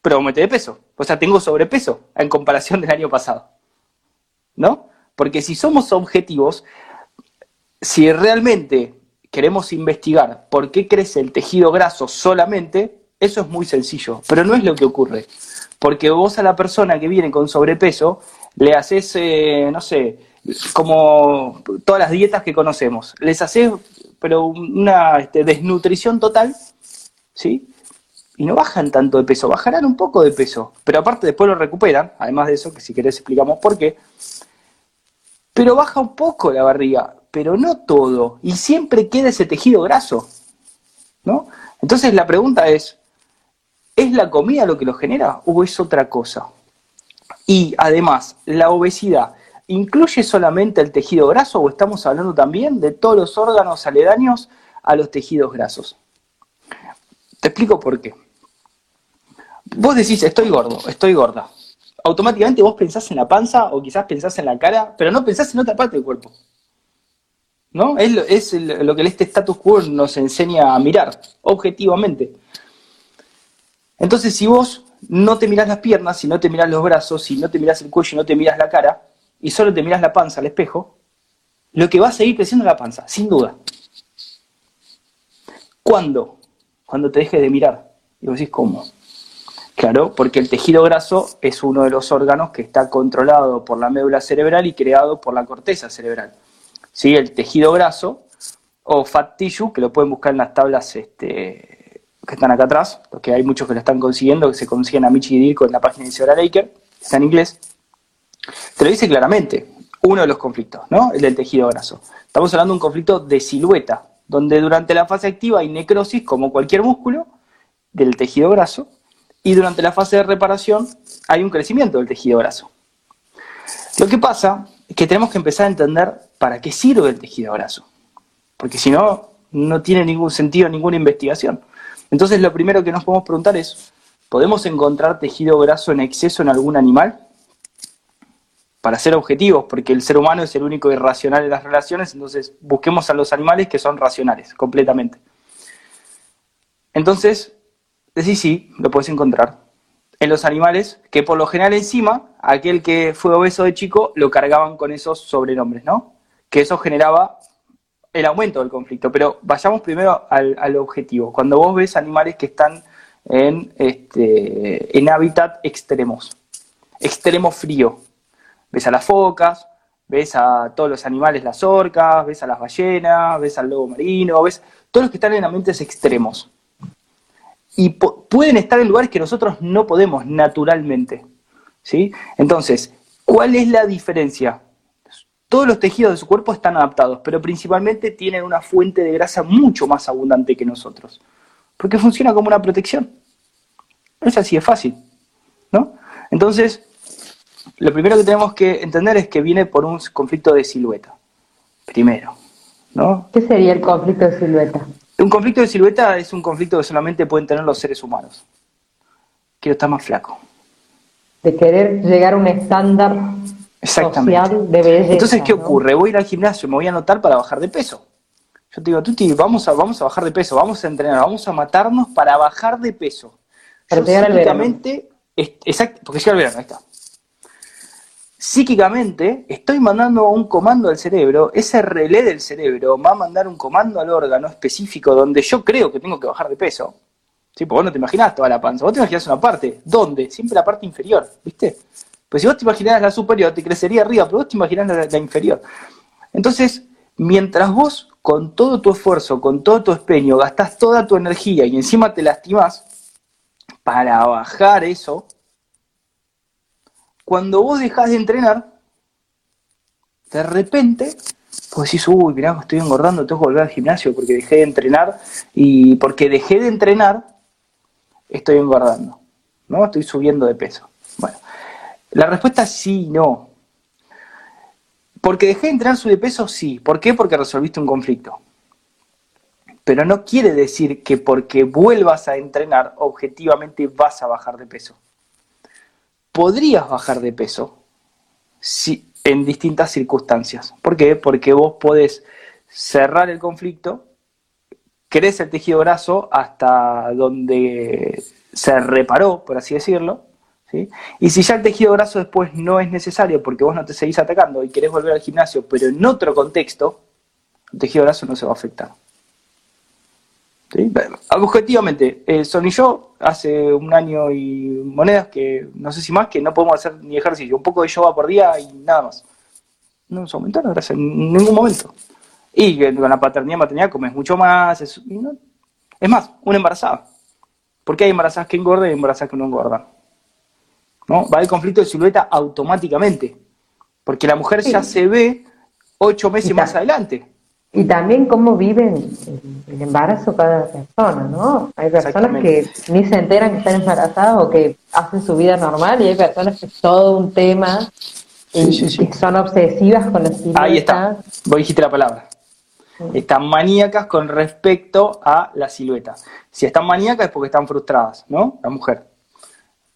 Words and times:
Pero 0.00 0.16
aumenté 0.16 0.40
de 0.42 0.48
peso. 0.48 0.78
O 0.96 1.04
sea, 1.04 1.18
tengo 1.18 1.40
sobrepeso 1.40 2.00
en 2.14 2.28
comparación 2.28 2.80
del 2.80 2.90
año 2.90 3.08
pasado. 3.08 3.48
¿No? 4.54 4.88
Porque 5.16 5.42
si 5.42 5.54
somos 5.54 5.92
objetivos, 5.92 6.64
si 7.80 8.12
realmente 8.12 8.99
queremos 9.30 9.72
investigar 9.72 10.48
por 10.50 10.70
qué 10.70 10.88
crece 10.88 11.20
el 11.20 11.32
tejido 11.32 11.70
graso 11.72 12.08
solamente, 12.08 13.00
eso 13.18 13.42
es 13.42 13.48
muy 13.48 13.66
sencillo. 13.66 14.22
Pero 14.28 14.44
no 14.44 14.54
es 14.54 14.64
lo 14.64 14.74
que 14.74 14.84
ocurre. 14.84 15.26
Porque 15.78 16.10
vos 16.10 16.38
a 16.38 16.42
la 16.42 16.56
persona 16.56 16.98
que 17.00 17.08
viene 17.08 17.30
con 17.30 17.48
sobrepeso 17.48 18.20
le 18.56 18.74
haces, 18.74 19.16
eh, 19.16 19.70
no 19.72 19.80
sé, 19.80 20.18
como 20.72 21.62
todas 21.84 22.00
las 22.00 22.10
dietas 22.10 22.42
que 22.42 22.52
conocemos. 22.52 23.14
Les 23.20 23.40
haces 23.40 23.72
pero 24.20 24.44
una 24.44 25.18
este, 25.18 25.42
desnutrición 25.42 26.20
total, 26.20 26.54
¿sí? 27.32 27.68
Y 28.36 28.44
no 28.44 28.54
bajan 28.54 28.90
tanto 28.90 29.18
de 29.18 29.24
peso, 29.24 29.48
bajarán 29.48 29.84
un 29.84 29.96
poco 29.96 30.22
de 30.22 30.30
peso, 30.30 30.72
pero 30.84 31.00
aparte 31.00 31.26
después 31.26 31.48
lo 31.48 31.54
recuperan, 31.54 32.12
además 32.18 32.48
de 32.48 32.54
eso, 32.54 32.72
que 32.72 32.80
si 32.80 32.94
querés 32.94 33.16
explicamos 33.16 33.58
por 33.58 33.76
qué, 33.76 33.96
pero 35.52 35.74
baja 35.74 36.00
un 36.00 36.14
poco 36.14 36.52
la 36.52 36.62
barriga. 36.62 37.16
Pero 37.30 37.56
no 37.56 37.78
todo, 37.78 38.38
y 38.42 38.56
siempre 38.56 39.08
queda 39.08 39.28
ese 39.28 39.46
tejido 39.46 39.82
graso, 39.82 40.28
¿no? 41.24 41.48
Entonces 41.80 42.12
la 42.14 42.26
pregunta 42.26 42.68
es, 42.68 42.98
¿es 43.96 44.12
la 44.12 44.30
comida 44.30 44.66
lo 44.66 44.76
que 44.76 44.84
lo 44.84 44.94
genera 44.94 45.40
o 45.46 45.62
es 45.62 45.78
otra 45.78 46.08
cosa? 46.08 46.46
Y 47.46 47.74
además, 47.78 48.36
la 48.46 48.70
obesidad, 48.70 49.34
¿incluye 49.66 50.22
solamente 50.22 50.80
el 50.80 50.92
tejido 50.92 51.28
graso 51.28 51.60
o 51.60 51.68
estamos 51.68 52.04
hablando 52.06 52.34
también 52.34 52.80
de 52.80 52.92
todos 52.92 53.16
los 53.16 53.38
órganos 53.38 53.86
aledaños 53.86 54.48
a 54.82 54.96
los 54.96 55.10
tejidos 55.10 55.52
grasos? 55.52 55.96
Te 57.40 57.48
explico 57.48 57.80
por 57.80 58.00
qué. 58.00 58.14
Vos 59.76 59.94
decís, 59.94 60.22
estoy 60.22 60.48
gordo, 60.50 60.78
estoy 60.88 61.14
gorda. 61.14 61.48
Automáticamente 62.02 62.62
vos 62.62 62.74
pensás 62.74 63.10
en 63.10 63.16
la 63.16 63.28
panza 63.28 63.66
o 63.66 63.82
quizás 63.82 64.04
pensás 64.06 64.38
en 64.38 64.46
la 64.46 64.58
cara, 64.58 64.94
pero 64.96 65.10
no 65.10 65.24
pensás 65.24 65.52
en 65.54 65.60
otra 65.60 65.76
parte 65.76 65.96
del 65.96 66.04
cuerpo. 66.04 66.32
¿No? 67.72 67.98
Es 67.98 68.52
es 68.52 68.52
lo 68.82 68.96
que 68.96 69.02
este 69.02 69.24
status 69.24 69.56
quo 69.58 69.80
nos 69.82 70.16
enseña 70.16 70.74
a 70.74 70.78
mirar, 70.78 71.20
objetivamente. 71.42 72.32
Entonces, 73.98 74.34
si 74.34 74.46
vos 74.46 74.84
no 75.08 75.38
te 75.38 75.46
mirás 75.46 75.68
las 75.68 75.78
piernas, 75.78 76.18
si 76.18 76.26
no 76.26 76.40
te 76.40 76.50
mirás 76.50 76.68
los 76.68 76.82
brazos, 76.82 77.22
si 77.22 77.36
no 77.36 77.50
te 77.50 77.58
mirás 77.58 77.82
el 77.82 77.90
cuello 77.90 78.16
no 78.16 78.26
te 78.26 78.34
mirás 78.34 78.58
la 78.58 78.68
cara, 78.68 79.02
y 79.40 79.50
solo 79.50 79.72
te 79.72 79.82
mirás 79.82 80.00
la 80.00 80.12
panza 80.12 80.40
al 80.40 80.46
espejo, 80.46 80.98
lo 81.72 81.88
que 81.88 82.00
va 82.00 82.08
a 82.08 82.12
seguir 82.12 82.36
creciendo 82.36 82.64
es 82.64 82.66
la 82.66 82.76
panza, 82.76 83.06
sin 83.06 83.28
duda. 83.28 83.54
¿Cuándo? 85.82 86.38
Cuando 86.84 87.10
te 87.10 87.20
dejes 87.20 87.40
de 87.40 87.50
mirar. 87.50 87.92
Y 88.20 88.26
vos 88.26 88.38
decís, 88.38 88.50
¿cómo? 88.50 88.84
Claro, 89.76 90.14
porque 90.14 90.40
el 90.40 90.50
tejido 90.50 90.82
graso 90.82 91.38
es 91.40 91.62
uno 91.62 91.84
de 91.84 91.90
los 91.90 92.12
órganos 92.12 92.50
que 92.50 92.62
está 92.62 92.90
controlado 92.90 93.64
por 93.64 93.78
la 93.78 93.88
médula 93.88 94.20
cerebral 94.20 94.66
y 94.66 94.74
creado 94.74 95.20
por 95.20 95.32
la 95.32 95.46
corteza 95.46 95.88
cerebral. 95.88 96.34
¿Sí? 96.92 97.14
El 97.14 97.32
tejido 97.32 97.72
graso, 97.72 98.22
o 98.82 99.04
fat 99.04 99.36
tissue, 99.36 99.72
que 99.72 99.80
lo 99.80 99.92
pueden 99.92 100.10
buscar 100.10 100.32
en 100.32 100.38
las 100.38 100.54
tablas 100.54 100.96
este, 100.96 102.02
que 102.26 102.34
están 102.34 102.50
acá 102.50 102.64
atrás, 102.64 103.00
porque 103.10 103.32
hay 103.32 103.42
muchos 103.42 103.66
que 103.66 103.74
lo 103.74 103.80
están 103.80 104.00
consiguiendo, 104.00 104.48
que 104.48 104.56
se 104.56 104.66
consiguen 104.66 105.04
a 105.04 105.10
Michi 105.10 105.38
Dirko 105.38 105.64
en 105.66 105.72
la 105.72 105.80
página 105.80 106.06
de 106.06 106.12
Cerebral 106.12 106.44
Laker, 106.44 106.74
está 107.00 107.16
en 107.16 107.24
inglés, 107.24 107.58
te 108.76 108.84
lo 108.84 108.90
dice 108.90 109.08
claramente, 109.08 109.72
uno 110.02 110.22
de 110.22 110.26
los 110.26 110.38
conflictos, 110.38 110.82
¿no? 110.90 111.12
El 111.12 111.20
del 111.20 111.34
tejido 111.34 111.68
graso. 111.68 112.00
Estamos 112.26 112.52
hablando 112.54 112.72
de 112.72 112.76
un 112.76 112.80
conflicto 112.80 113.20
de 113.20 113.40
silueta, 113.40 114.06
donde 114.26 114.60
durante 114.60 114.94
la 114.94 115.06
fase 115.06 115.26
activa 115.26 115.60
hay 115.60 115.68
necrosis, 115.68 116.22
como 116.22 116.52
cualquier 116.52 116.82
músculo, 116.82 117.26
del 117.92 118.16
tejido 118.16 118.50
graso, 118.50 118.88
y 119.42 119.54
durante 119.54 119.82
la 119.82 119.92
fase 119.92 120.16
de 120.16 120.22
reparación 120.22 120.88
hay 121.28 121.42
un 121.42 121.50
crecimiento 121.50 121.98
del 121.98 122.06
tejido 122.06 122.38
graso. 122.38 122.70
Lo 123.98 124.06
que 124.06 124.18
pasa 124.18 124.66
es 124.88 124.94
que 124.96 125.06
tenemos 125.06 125.30
que 125.30 125.38
empezar 125.38 125.66
a 125.66 125.70
entender 125.70 126.29
para 126.40 126.60
qué 126.60 126.72
sirve 126.72 127.10
el 127.10 127.20
tejido 127.20 127.52
graso, 127.52 127.86
porque 128.56 128.78
si 128.78 128.90
no, 128.90 129.28
no 129.52 129.82
tiene 129.82 130.04
ningún 130.04 130.30
sentido 130.30 130.68
ninguna 130.68 130.96
investigación. 130.96 131.60
Entonces 132.10 132.40
lo 132.40 132.52
primero 132.52 132.82
que 132.82 132.90
nos 132.90 133.04
podemos 133.04 133.24
preguntar 133.24 133.56
es, 133.56 133.92
¿podemos 134.28 134.64
encontrar 134.66 135.20
tejido 135.20 135.58
graso 135.58 135.92
en 135.92 136.00
exceso 136.00 136.42
en 136.42 136.48
algún 136.48 136.76
animal? 136.76 137.20
Para 138.80 138.98
ser 138.98 139.14
objetivos, 139.14 139.66
porque 139.68 139.92
el 139.92 140.00
ser 140.00 140.16
humano 140.16 140.42
es 140.42 140.56
el 140.56 140.62
único 140.62 140.90
irracional 140.90 141.44
en 141.44 141.50
las 141.50 141.62
relaciones, 141.62 142.14
entonces 142.14 142.54
busquemos 142.60 143.10
a 143.10 143.14
los 143.14 143.32
animales 143.32 143.68
que 143.68 143.78
son 143.78 143.98
racionales, 143.98 144.54
completamente. 144.54 145.18
Entonces, 146.94 147.54
Sí, 148.16 148.36
sí, 148.36 148.70
lo 148.78 148.90
puedes 148.90 149.08
encontrar. 149.08 149.60
En 150.18 150.28
los 150.28 150.44
animales, 150.44 151.00
que 151.10 151.22
por 151.22 151.38
lo 151.38 151.46
general 151.46 151.72
encima, 151.72 152.28
aquel 152.40 152.82
que 152.82 153.14
fue 153.14 153.34
obeso 153.34 153.64
de 153.64 153.72
chico, 153.72 154.12
lo 154.16 154.30
cargaban 154.30 154.76
con 154.76 154.92
esos 154.92 155.20
sobrenombres, 155.20 155.84
¿no? 155.84 156.14
Que 156.50 156.60
eso 156.60 156.76
generaba 156.76 157.38
el 158.12 158.26
aumento 158.26 158.60
del 158.60 158.68
conflicto. 158.68 159.10
Pero 159.10 159.38
vayamos 159.42 159.80
primero 159.80 160.26
al, 160.28 160.76
objetivo. 160.76 161.32
Cuando 161.32 161.56
vos 161.56 161.74
ves 161.74 161.96
animales 161.96 162.36
que 162.36 162.46
están 162.46 162.82
en, 163.24 163.72
este, 163.76 164.98
en 164.98 165.08
hábitat 165.08 165.60
extremos, 165.62 166.36
extremo 166.98 167.50
frío, 167.50 168.00
ves 168.70 168.86
a 168.86 168.90
las 168.90 169.04
focas, 169.04 169.66
ves 170.08 170.34
a 170.34 170.72
todos 170.74 170.90
los 170.90 171.06
animales, 171.06 171.44
las 171.44 171.62
orcas, 171.62 172.26
ves 172.26 172.42
a 172.42 172.46
las 172.46 172.58
ballenas, 172.58 173.40
ves 173.40 173.56
al 173.56 173.70
lobo 173.70 173.88
marino, 173.88 174.42
ves 174.42 174.62
todos 174.90 175.04
los 175.04 175.10
que 175.10 175.16
están 175.18 175.32
en 175.34 175.44
ambientes 175.44 175.80
extremos 175.80 176.50
y 177.76 177.90
pueden 177.90 178.56
estar 178.56 178.80
en 178.80 178.88
lugares 178.88 179.10
que 179.10 179.20
nosotros 179.20 179.60
no 179.60 179.86
podemos 179.86 180.26
naturalmente. 180.26 181.24
¿sí? 181.82 182.12
Entonces, 182.36 182.92
¿cuál 183.24 183.54
es 183.54 183.68
la 183.68 183.86
diferencia? 183.86 184.60
Todos 185.50 185.66
los 185.66 185.80
tejidos 185.80 186.12
de 186.12 186.16
su 186.16 186.28
cuerpo 186.28 186.52
están 186.52 186.76
adaptados, 186.76 187.22
pero 187.24 187.42
principalmente 187.42 188.12
tienen 188.12 188.44
una 188.44 188.60
fuente 188.60 189.02
de 189.02 189.10
grasa 189.10 189.42
mucho 189.42 189.88
más 189.88 190.08
abundante 190.08 190.56
que 190.56 190.64
nosotros, 190.64 191.20
porque 191.76 191.98
funciona 191.98 192.32
como 192.32 192.46
una 192.46 192.62
protección. 192.62 193.10
Es 194.20 194.38
así, 194.38 194.56
es 194.56 194.62
fácil. 194.62 194.94
¿no? 195.72 195.94
Entonces, 196.30 196.84
lo 197.78 197.92
primero 197.92 198.16
que 198.16 198.22
tenemos 198.22 198.54
que 198.54 198.80
entender 198.80 199.16
es 199.16 199.26
que 199.26 199.40
viene 199.40 199.66
por 199.66 199.84
un 199.84 199.98
conflicto 200.12 200.54
de 200.54 200.62
silueta. 200.62 201.16
Primero. 201.84 202.36
¿no? 202.94 203.28
¿Qué 203.32 203.40
sería 203.40 203.72
el 203.72 203.80
conflicto 203.80 204.26
de 204.26 204.38
silueta? 204.38 204.86
Un 205.18 205.28
conflicto 205.28 205.62
de 205.62 205.66
silueta 205.66 206.16
es 206.16 206.32
un 206.32 206.42
conflicto 206.42 206.78
que 206.78 206.84
solamente 206.84 207.26
pueden 207.26 207.48
tener 207.48 207.64
los 207.64 207.76
seres 207.76 208.00
humanos. 208.04 208.46
Quiero 209.58 209.72
estar 209.72 209.88
más 209.88 210.04
flaco. 210.04 210.38
De 211.42 211.56
querer 211.56 212.04
llegar 212.04 212.34
a 212.34 212.36
un 212.36 212.46
estándar 212.46 213.16
social 213.82 214.70
de 214.70 214.82
belleza. 214.82 215.12
Entonces, 215.12 215.42
¿qué 215.42 215.52
ocurre? 215.52 215.94
Voy 215.94 216.08
a 216.08 216.10
ir 216.10 216.16
al 216.16 216.24
gimnasio, 216.24 216.68
me 216.68 216.76
voy 216.76 216.86
a 216.86 216.90
anotar 216.90 217.20
para 217.20 217.36
bajar 217.36 217.60
de 217.60 217.68
peso. 217.68 218.06
Yo 218.72 218.82
te 218.82 218.90
digo, 218.90 219.02
Tuti, 219.02 219.32
vamos 219.32 219.66
a, 219.66 219.72
vamos 219.72 220.00
a 220.00 220.04
bajar 220.04 220.24
de 220.24 220.32
peso, 220.32 220.56
vamos 220.56 220.84
a 220.84 220.88
entrenar, 220.88 221.20
vamos 221.20 221.46
a 221.48 221.52
matarnos 221.52 222.08
para 222.08 222.36
bajar 222.36 222.78
de 222.78 222.92
peso. 222.92 223.38
Al 223.90 224.02
verano. 224.02 224.34
Exacto, 225.36 226.00
porque 226.04 226.18
llega 226.20 226.32
el 226.32 226.38
verano, 226.38 226.58
ahí 226.58 226.62
está 226.62 226.80
psíquicamente 228.40 229.44
estoy 229.48 229.78
mandando 229.78 230.30
un 230.30 230.48
comando 230.48 230.88
al 230.88 230.96
cerebro, 230.96 231.50
ese 231.52 231.82
relé 231.82 232.22
del 232.22 232.40
cerebro 232.40 232.96
va 232.96 233.10
a 233.10 233.14
mandar 233.14 233.46
un 233.46 233.58
comando 233.58 234.00
al 234.00 234.08
órgano 234.08 234.48
específico 234.48 235.14
donde 235.14 235.42
yo 235.42 235.62
creo 235.62 235.92
que 235.92 236.00
tengo 236.00 236.18
que 236.18 236.26
bajar 236.26 236.48
de 236.48 236.56
peso. 236.56 236.94
¿Sí? 237.54 237.66
Porque 237.66 237.78
vos 237.78 237.84
no 237.84 237.92
te 237.92 237.98
imaginás 237.98 238.34
toda 238.34 238.48
la 238.48 238.58
panza, 238.58 238.86
vos 238.86 238.94
te 238.94 238.98
imaginás 238.98 239.26
una 239.26 239.38
parte. 239.38 239.82
¿Dónde? 239.84 240.30
Siempre 240.30 240.54
la 240.54 240.64
parte 240.64 240.86
inferior, 240.86 241.28
¿viste? 241.44 241.76
Pues 242.30 242.42
si 242.42 242.46
vos 242.46 242.56
te 242.56 242.64
imaginás 242.64 243.02
la 243.02 243.10
superior, 243.10 243.52
te 243.52 243.62
crecería 243.62 244.02
arriba, 244.02 244.24
pero 244.24 244.38
vos 244.38 244.48
te 244.48 244.56
imaginás 244.56 245.12
la, 245.12 245.18
inferior. 245.18 245.60
Entonces, 246.32 246.84
mientras 247.16 247.72
vos 247.72 248.08
con 248.22 248.54
todo 248.54 248.80
tu 248.80 248.92
esfuerzo, 248.92 249.40
con 249.40 249.64
todo 249.64 249.82
tu 249.82 249.92
espeño, 249.92 250.36
gastás 250.36 250.78
toda 250.78 251.04
tu 251.04 251.16
energía 251.16 251.66
y 251.66 251.74
encima 251.74 252.14
te 252.14 252.22
lastimás 252.22 252.84
para 253.82 254.24
bajar 254.24 254.84
eso, 254.84 255.26
cuando 257.24 257.64
vos 257.64 257.80
dejás 257.80 258.10
de 258.10 258.16
entrenar, 258.16 258.78
de 260.30 260.42
repente, 260.44 261.16
pues 261.74 261.90
decís, 261.90 262.06
uy, 262.06 262.32
mirá, 262.32 262.56
estoy 262.60 262.78
engordando, 262.78 263.26
tengo 263.26 263.40
que 263.40 263.46
volver 263.46 263.62
al 263.64 263.70
gimnasio 263.70 264.14
porque 264.14 264.34
dejé 264.34 264.56
de 264.56 264.62
entrenar 264.62 265.20
y 265.52 265.96
porque 265.96 266.28
dejé 266.28 266.60
de 266.60 266.68
entrenar, 266.68 267.26
estoy 268.28 268.58
engordando, 268.58 269.18
¿no? 269.66 269.84
Estoy 269.84 270.04
subiendo 270.04 270.46
de 270.46 270.54
peso. 270.54 270.89
La 272.10 272.26
respuesta 272.26 272.62
es 272.62 272.70
sí 272.70 273.02
y 273.06 273.10
no. 273.10 273.50
Porque 275.20 275.46
dejé 275.46 275.66
de 275.66 275.72
entrenar, 275.74 275.98
de 275.98 276.16
peso, 276.16 276.48
sí. 276.48 276.80
¿Por 276.80 276.98
qué? 276.98 277.14
Porque 277.14 277.36
resolviste 277.36 277.80
un 277.80 277.86
conflicto. 277.86 278.38
Pero 279.84 280.04
no 280.04 280.24
quiere 280.24 280.52
decir 280.52 281.02
que 281.02 281.18
porque 281.18 281.64
vuelvas 281.64 282.28
a 282.28 282.36
entrenar, 282.36 282.94
objetivamente 282.96 283.86
vas 283.86 284.22
a 284.22 284.26
bajar 284.26 284.56
de 284.56 284.66
peso 284.66 284.96
podrías 286.32 286.88
bajar 286.88 287.20
de 287.20 287.32
peso 287.32 287.76
si, 288.60 289.12
en 289.24 289.44
distintas 289.44 289.90
circunstancias. 289.90 290.74
¿Por 290.82 290.96
qué? 290.96 291.16
Porque 291.16 291.52
vos 291.52 291.74
podés 291.80 292.24
cerrar 292.68 293.30
el 293.30 293.38
conflicto, 293.38 294.06
crece 295.08 295.44
el 295.44 295.50
tejido 295.50 295.80
graso 295.80 296.28
hasta 296.32 297.12
donde 297.14 298.22
se 298.52 298.80
reparó, 298.80 299.44
por 299.44 299.58
así 299.58 299.74
decirlo, 299.74 300.24
¿sí? 300.70 300.88
y 301.18 301.30
si 301.30 301.42
ya 301.42 301.56
el 301.56 301.62
tejido 301.62 301.92
graso 301.92 302.18
después 302.18 302.54
no 302.54 302.80
es 302.80 302.90
necesario 302.90 303.42
porque 303.42 303.64
vos 303.64 303.74
no 303.74 303.84
te 303.84 303.94
seguís 303.94 304.18
atacando 304.18 304.62
y 304.62 304.68
querés 304.68 304.90
volver 304.90 305.12
al 305.12 305.20
gimnasio, 305.20 305.62
pero 305.62 305.88
en 305.88 306.04
otro 306.04 306.34
contexto, 306.34 307.00
el 307.72 307.78
tejido 307.78 308.04
graso 308.04 308.26
no 308.26 308.36
se 308.36 308.46
va 308.46 308.52
a 308.52 308.54
afectar. 308.54 308.90
Objetivamente, 311.30 312.22
eh, 312.26 312.44
Son 312.44 312.64
y 312.64 312.70
yo 312.70 313.14
hace 313.18 313.72
un 313.72 313.92
año 313.92 314.30
y 314.30 314.68
monedas 314.84 315.26
que 315.26 315.68
no 315.74 315.90
sé 315.90 316.00
si 316.00 316.12
más 316.12 316.28
que 316.28 316.40
no 316.40 316.54
podemos 316.54 316.74
hacer 316.74 317.02
ni 317.02 317.16
ejercicio, 317.16 317.56
un 317.56 317.62
poco 317.62 317.82
de 317.82 317.88
yoga 317.88 318.14
por 318.14 318.26
día 318.26 318.58
y 318.58 318.72
nada 318.72 319.02
más. 319.02 319.24
No 320.08 320.20
nos 320.20 320.34
aumentaron 320.34 320.72
gracias 320.72 320.96
en 320.96 321.32
ningún 321.32 321.54
momento. 321.54 321.92
Y 322.52 322.78
con 322.94 323.08
la 323.08 323.18
paternidad 323.18 323.58
maternidad 323.58 323.90
comes 323.90 324.12
mucho 324.12 324.36
más. 324.36 324.80
Es, 324.80 325.00
es 326.00 326.08
más, 326.08 326.30
una 326.42 326.56
embarazada. 326.56 327.06
Porque 327.84 328.04
hay 328.04 328.10
embarazadas 328.10 328.48
que 328.48 328.56
engordan 328.56 328.90
y 328.90 328.92
embarazadas 328.92 329.30
que 329.30 329.36
no 329.36 329.44
engordan. 329.44 329.84
¿No? 331.10 331.28
Va 331.28 331.40
el 331.40 331.48
conflicto 331.48 331.80
de 331.80 331.88
silueta 331.88 332.28
automáticamente. 332.30 333.36
Porque 334.04 334.28
la 334.28 334.36
mujer 334.36 334.62
ya 334.62 334.80
se 334.84 335.08
ve 335.08 335.44
ocho 335.98 336.30
meses 336.30 336.54
más 336.54 336.72
adelante. 336.76 337.26
Y 337.72 337.82
también 337.82 338.26
cómo 338.26 338.56
viven 338.56 339.10
el 339.66 339.82
embarazo 339.82 340.36
cada 340.36 340.68
persona, 340.68 341.24
¿no? 341.24 341.72
Hay 341.74 341.90
personas 341.90 342.40
que 342.40 342.70
ni 342.92 343.04
se 343.04 343.16
enteran 343.16 343.50
que 343.50 343.58
están 343.58 343.80
embarazadas 343.80 344.36
o 344.40 344.50
que 344.50 344.76
hacen 344.92 345.20
su 345.20 345.36
vida 345.36 345.56
normal 345.56 346.00
y 346.00 346.06
hay 346.06 346.14
personas 346.14 346.60
que 346.60 346.66
es 346.66 346.80
todo 346.80 347.18
un 347.18 347.32
tema 347.32 347.90
y 348.52 348.72
son 349.12 349.34
obsesivas 349.34 350.10
con 350.10 350.22
la 350.22 350.30
silueta. 350.32 350.62
Ahí 350.62 350.78
está, 350.78 351.16
vos 351.46 351.58
dijiste 351.58 351.82
la 351.82 351.90
palabra. 351.90 352.28
Están 353.14 353.48
maníacas 353.48 354.06
con 354.06 354.28
respecto 354.28 355.20
a 355.24 355.50
la 355.54 355.68
silueta. 355.68 356.14
Si 356.52 356.66
están 356.66 356.86
maníacas 356.86 357.26
es 357.26 357.32
porque 357.32 357.46
están 357.46 357.66
frustradas, 357.66 358.24
¿no? 358.28 358.60
La 358.62 358.70
mujer, 358.70 359.06